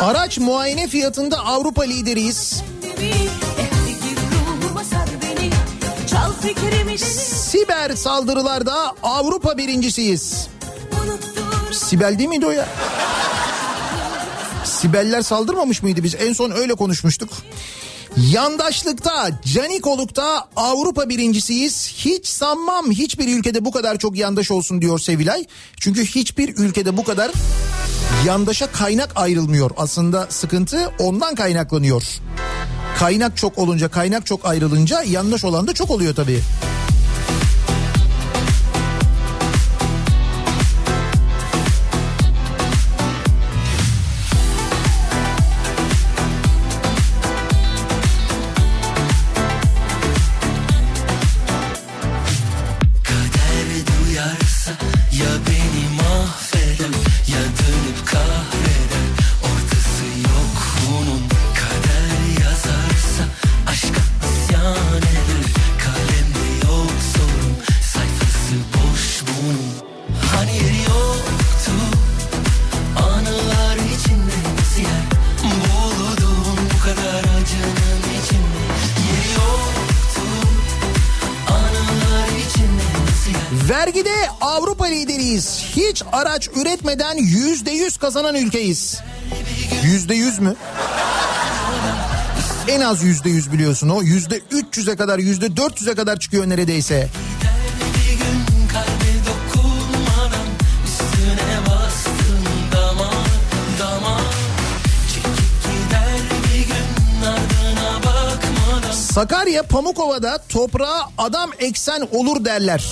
[0.02, 2.64] Araç muayene fiyatında Avrupa lideriyiz.
[7.52, 10.48] Siber saldırılarda Avrupa birincisiyiz.
[11.72, 12.68] Sibel değil miydi o ya?
[14.66, 16.16] Sibeller saldırmamış mıydı biz?
[16.16, 17.30] En son öyle konuşmuştuk.
[18.18, 21.94] Yandaşlıkta, canikolukta Avrupa birincisiyiz.
[21.98, 25.46] Hiç sanmam hiçbir ülkede bu kadar çok yandaş olsun diyor Sevilay.
[25.80, 27.32] Çünkü hiçbir ülkede bu kadar
[28.26, 29.72] yandaşa kaynak ayrılmıyor.
[29.78, 32.04] Aslında sıkıntı ondan kaynaklanıyor.
[33.00, 36.42] Kaynak çok olunca, kaynak çok ayrılınca yandaş olan da çok oluyor tabii.
[86.02, 89.02] Hiç araç üretmeden yüzde yüz kazanan ülkeyiz.
[89.84, 90.56] Yüzde yüz mü?
[92.68, 94.02] En az yüzde yüz biliyorsun o.
[94.02, 97.08] Yüzde üç yüze kadar yüzde dört yüze kadar çıkıyor neredeyse.
[108.92, 112.84] Sakarya Pamukova'da toprağa adam eksen olur derler.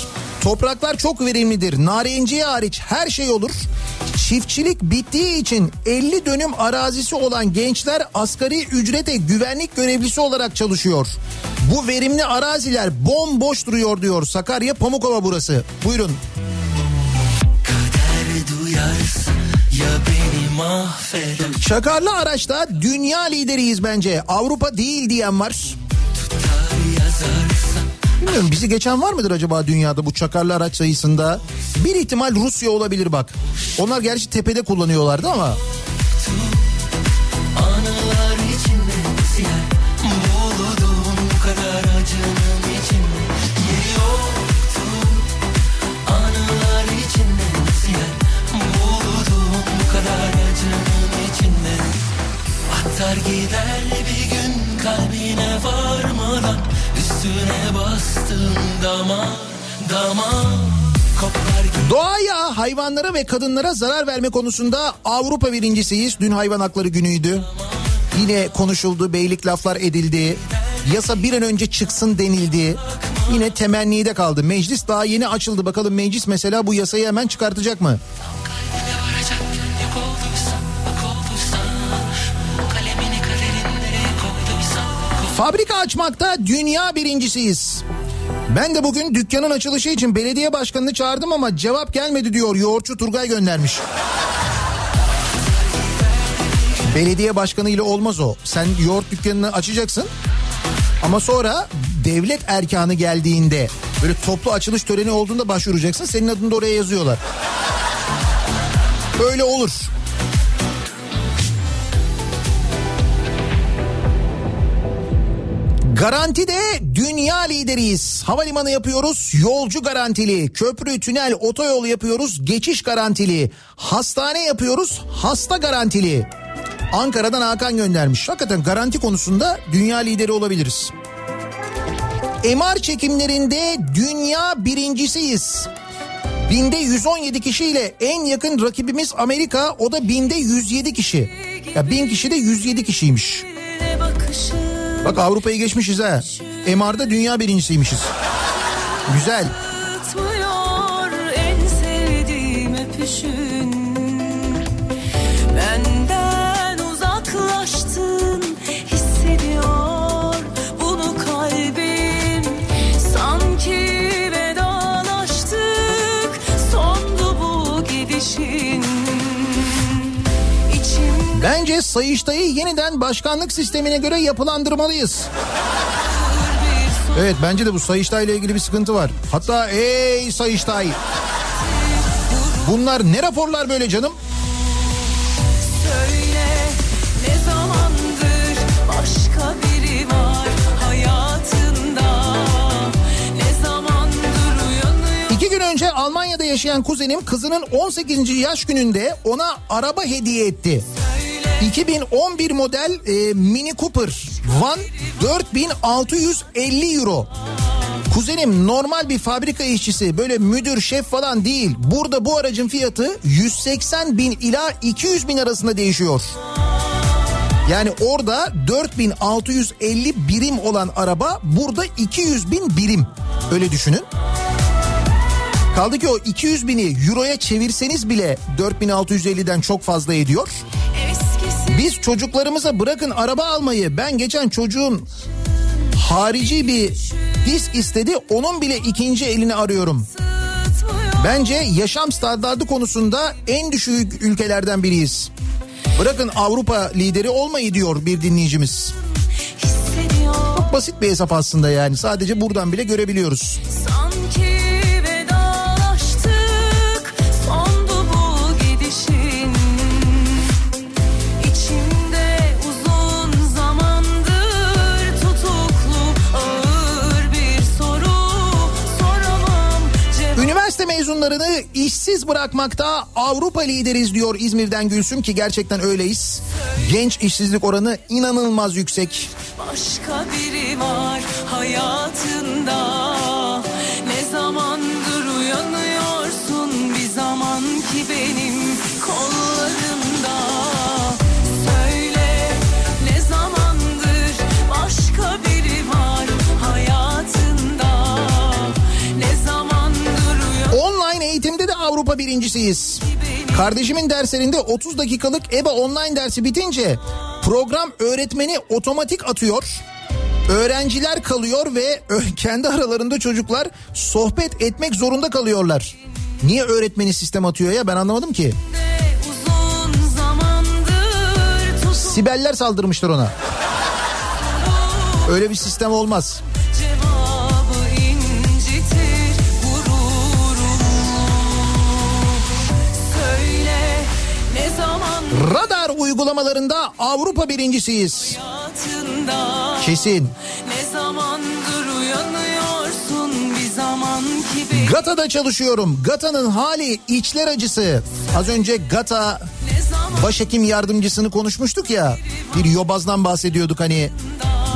[0.42, 1.86] Topraklar çok verimlidir.
[1.86, 3.52] Narenciye hariç her şey olur.
[4.28, 11.08] Çiftçilik bittiği için 50 dönüm arazisi olan gençler asgari ücrete güvenlik görevlisi olarak çalışıyor.
[11.74, 15.64] Bu verimli araziler bomboş duruyor diyor Sakarya Pamukova burası.
[15.86, 16.12] Buyurun.
[21.68, 24.22] Çakarlı araçta dünya lideriyiz bence.
[24.22, 25.76] Avrupa değil diyen var.
[26.16, 27.89] Tutar yazarsa
[28.22, 31.42] Bilmiyorum bizi geçen var mıdır acaba dünyada bu çakarlı araç sayısında?
[31.86, 33.34] Bir ihtimal Rusya olabilir bak.
[33.80, 35.58] Onlar gerçi tepede kullanıyorlardı ama.
[52.86, 55.29] Atar bir gün varmadan
[57.20, 57.74] Üstüne
[59.04, 59.28] damar
[61.20, 66.20] Kopar gider Doğaya, hayvanlara ve kadınlara zarar verme konusunda Avrupa birincisiyiz.
[66.20, 67.42] Dün hayvan hakları günüydü.
[68.20, 70.38] Yine konuşuldu, beylik laflar edildi.
[70.94, 72.76] Yasa bir an önce çıksın denildi.
[73.34, 74.44] Yine temennide kaldı.
[74.44, 75.66] Meclis daha yeni açıldı.
[75.66, 77.98] Bakalım meclis mesela bu yasayı hemen çıkartacak mı?
[85.40, 87.84] Fabrika açmakta dünya birincisiyiz.
[88.56, 92.56] Ben de bugün dükkanın açılışı için belediye başkanını çağırdım ama cevap gelmedi diyor.
[92.56, 93.80] Yoğurtçu Turgay göndermiş.
[96.96, 98.36] Belediye başkanı ile olmaz o.
[98.44, 100.06] Sen yoğurt dükkanını açacaksın.
[101.04, 101.68] Ama sonra
[102.06, 103.68] devlet erkanı geldiğinde
[104.04, 106.06] böyle toplu açılış töreni olduğunda başvuracaksın.
[106.06, 107.18] Senin adını da oraya yazıyorlar.
[109.32, 109.72] Öyle olur.
[116.00, 116.60] Garantide
[116.96, 118.24] dünya lideriyiz.
[118.24, 120.54] Havalimanı yapıyoruz, yolcu garantili.
[120.54, 123.52] Köprü, tünel, otoyol yapıyoruz, geçiş garantili.
[123.76, 126.28] Hastane yapıyoruz, hasta garantili.
[126.94, 128.30] Ankara'dan Hakan göndermiş.
[128.30, 130.90] Hakikaten garanti konusunda dünya lideri olabiliriz.
[132.44, 135.68] MR çekimlerinde dünya birincisiyiz.
[136.52, 141.30] Binde 117 kişiyle en yakın rakibimiz Amerika o da binde 107 kişi.
[141.76, 143.44] Ya bin kişi de 107 kişiymiş.
[144.00, 144.69] bakışı
[145.06, 146.22] Bak Avrupa'yı geçmişiz ha.
[146.76, 148.00] MR'da dünya birincisiymişiz.
[149.14, 149.46] Güzel.
[150.04, 153.39] Tutmuyor en sevdiğim öpüşün
[171.94, 175.28] Sayıştay'ı yeniden başkanlık sistemine göre yapılandırmalıyız.
[177.20, 179.12] Evet bence de bu Sayıştay ile ilgili bir sıkıntı var.
[179.32, 180.88] Hatta ey Sayıştay.
[182.72, 184.14] Bunlar ne raporlar böyle canım?
[185.84, 186.46] söyle
[187.28, 188.58] ne zamandır
[188.88, 190.48] başka biri var
[190.86, 192.34] hayatında
[193.36, 198.30] Ne zamandır uyanıyor İki gün önce Almanya'da yaşayan kuzenim kızının 18.
[198.30, 200.84] yaş gününde ona araba hediye etti.
[201.62, 204.10] 2011 model e, Mini Cooper
[204.62, 204.80] Van
[205.22, 207.28] 4650 euro.
[208.14, 211.76] Kuzenim normal bir fabrika işçisi böyle müdür şef falan değil.
[211.78, 216.22] Burada bu aracın fiyatı 180 bin ila 200 bin arasında değişiyor.
[217.72, 223.08] Yani orada 4650 birim olan araba burada 200 bin birim.
[223.52, 224.04] Öyle düşünün.
[225.76, 230.50] Kaldı ki o 200 bini euroya çevirseniz bile 4650'den çok fazla ediyor.
[231.12, 231.29] eskisi
[231.80, 233.98] Biz çocuklarımıza bırakın araba almayı.
[233.98, 235.02] Ben geçen çocuğum
[236.10, 236.90] harici bir
[237.46, 238.12] disk istedi.
[238.30, 240.08] Onun bile ikinci elini arıyorum.
[241.24, 245.32] Bence yaşam standardı konusunda en düşük ülkelerden biriyiz.
[246.00, 248.94] Bırakın Avrupa lideri olmayı diyor bir dinleyicimiz.
[250.58, 251.98] Çok basit bir hesap aslında yani.
[251.98, 253.60] Sadece buradan bile görebiliyoruz.
[253.88, 254.19] Sanki
[271.30, 276.42] Mezunlarını işsiz bırakmakta Avrupa lideriz diyor İzmir'den Gülsüm ki gerçekten öyleyiz.
[276.92, 279.30] Genç işsizlik oranı inanılmaz yüksek.
[279.60, 282.76] Başka biri var hayatında
[301.90, 303.00] Avrupa birincisiyiz.
[303.58, 307.00] Kardeşimin derslerinde 30 dakikalık EBA online dersi bitince
[307.44, 309.64] program öğretmeni otomatik atıyor.
[310.50, 312.02] Öğrenciler kalıyor ve
[312.36, 315.96] kendi aralarında çocuklar sohbet etmek zorunda kalıyorlar.
[316.44, 318.54] Niye öğretmeni sistem atıyor ya ben anlamadım ki.
[321.94, 323.32] Sibeller saldırmışlar ona.
[325.32, 326.42] Öyle bir sistem olmaz.
[335.40, 338.38] Radar uygulamalarında Avrupa birincisiyiz.
[339.86, 340.30] Kesin.
[340.68, 346.00] Ne zamandır uyanıyorsun bir zaman ki bir Gata'da çalışıyorum.
[346.06, 348.04] Gata'nın hali içler acısı.
[348.38, 349.40] Az önce Gata
[350.24, 352.18] başhekim yardımcısını konuşmuştuk ya.
[352.56, 354.10] Bir yobazdan bahsediyorduk hani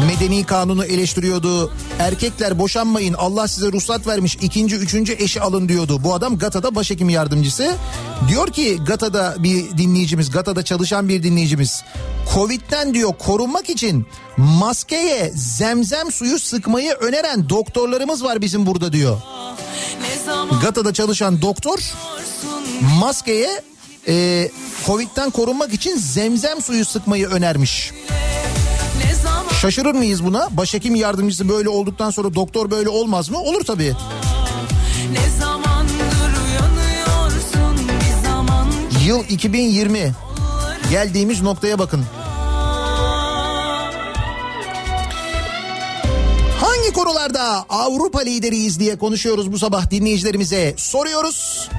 [0.07, 1.72] medeni kanunu eleştiriyordu.
[1.99, 6.03] Erkekler boşanmayın Allah size ruhsat vermiş ikinci üçüncü eşi alın diyordu.
[6.03, 7.76] Bu adam Gata'da başhekim yardımcısı.
[8.30, 11.84] Diyor ki Gata'da bir dinleyicimiz Gata'da çalışan bir dinleyicimiz.
[12.34, 14.06] Covid'den diyor korunmak için
[14.38, 19.18] maskeye zemzem suyu sıkmayı öneren doktorlarımız var bizim burada diyor.
[20.26, 21.80] zaman Gata'da çalışan doktor
[22.99, 23.61] maskeye
[24.08, 24.50] e,
[24.86, 27.92] Covid'den korunmak için zemzem suyu sıkmayı önermiş.
[29.62, 30.58] Şaşırır mıyız buna?
[30.58, 33.38] Başhekim yardımcısı böyle olduktan sonra doktor böyle olmaz mı?
[33.38, 33.94] Olur tabii.
[39.06, 40.12] Yıl 2020.
[40.90, 42.06] Geldiğimiz noktaya bakın.
[46.62, 51.70] Hangi konularda Avrupa lideriyiz diye konuşuyoruz bu sabah dinleyicilerimize soruyoruz.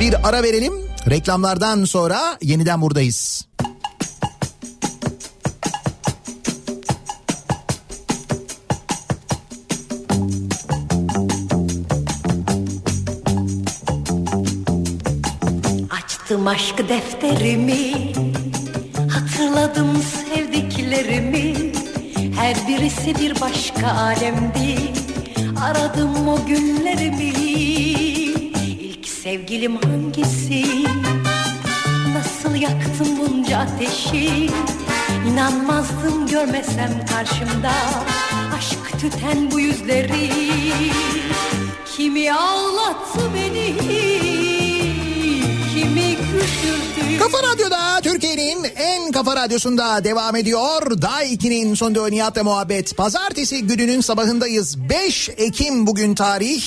[0.00, 0.72] Bir ara verelim.
[1.10, 3.46] Reklamlardan sonra yeniden buradayız.
[15.90, 18.12] Açtım aşk defterimi
[19.10, 21.54] Hatırladım sevdiklerimi
[22.36, 24.78] Her birisi bir başka alemdi
[25.64, 28.09] Aradım o günlerimi
[29.30, 30.64] sevgilim hangisi
[32.14, 34.50] Nasıl yaktım bunca ateşi
[35.28, 37.72] İnanmazdım görmesem karşımda
[38.58, 40.30] Aşk tüten bu yüzleri
[41.96, 43.76] Kimi ağlattı beni
[45.74, 51.02] Kimi güldürdü Kafa Radyo'da Türkiye'nin en kafa radyosunda devam ediyor.
[51.02, 52.96] Day 2'nin sonunda Nihat'la muhabbet.
[52.96, 54.78] Pazartesi gününün sabahındayız.
[54.88, 56.62] 5 Ekim bugün tarih.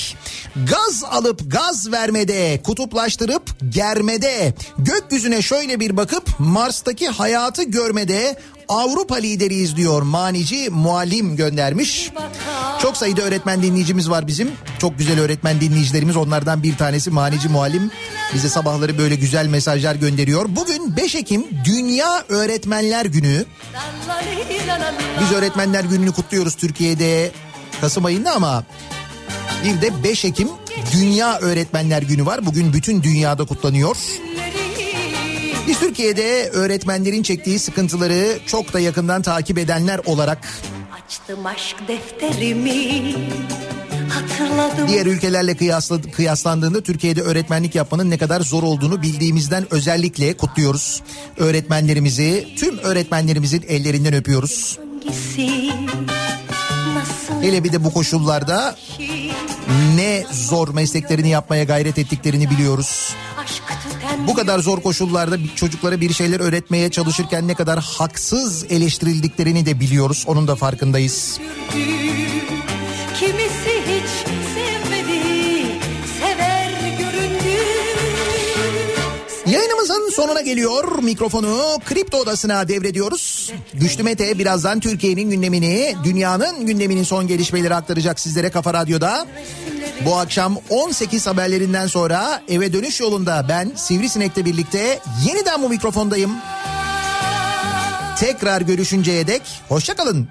[0.55, 9.75] Gaz alıp gaz vermede, kutuplaştırıp germede, gökyüzüne şöyle bir bakıp Mars'taki hayatı görmede Avrupa lideriyiz
[9.75, 12.11] diyor manici muallim göndermiş.
[12.81, 14.51] Çok sayıda öğretmen dinleyicimiz var bizim.
[14.79, 17.91] Çok güzel öğretmen dinleyicilerimiz onlardan bir tanesi manici muallim.
[18.33, 20.45] Bize sabahları böyle güzel mesajlar gönderiyor.
[20.49, 23.45] Bugün 5 Ekim Dünya Öğretmenler Günü.
[25.21, 27.31] Biz Öğretmenler Günü'nü kutluyoruz Türkiye'de
[27.81, 28.63] Kasım ayında ama
[29.63, 30.49] bir de 5 Ekim
[30.93, 32.45] Dünya Öğretmenler Günü var.
[32.45, 33.97] Bugün bütün dünyada kutlanıyor.
[35.67, 40.47] Biz Türkiye'de öğretmenlerin çektiği sıkıntıları çok da yakından takip edenler olarak
[41.05, 43.15] Açtım aşk defterimi
[44.09, 44.87] hatırladım.
[44.87, 51.01] diğer ülkelerle kıyasla, kıyaslandığında Türkiye'de öğretmenlik yapmanın ne kadar zor olduğunu bildiğimizden özellikle kutluyoruz.
[51.37, 54.79] Öğretmenlerimizi, tüm öğretmenlerimizin ellerinden öpüyoruz.
[54.79, 55.71] Hangisi
[57.43, 58.75] Hele bir de bu koşullarda
[59.95, 63.15] ne zor mesleklerini yapmaya gayret ettiklerini biliyoruz.
[64.27, 70.23] Bu kadar zor koşullarda çocuklara bir şeyler öğretmeye çalışırken ne kadar haksız eleştirildiklerini de biliyoruz.
[70.27, 71.39] Onun da farkındayız.
[71.71, 72.62] Kimisi
[79.53, 80.97] Yayınımızın sonuna geliyor.
[81.03, 83.51] Mikrofonu Kripto Odası'na devrediyoruz.
[83.73, 89.27] Güçlü Mete birazdan Türkiye'nin gündemini, dünyanın gündeminin son gelişmeleri aktaracak sizlere Kafa Radyo'da.
[90.05, 96.31] Bu akşam 18 haberlerinden sonra eve dönüş yolunda ben Sivrisinek'le birlikte yeniden bu mikrofondayım.
[98.19, 100.27] Tekrar görüşünceye dek hoşçakalın.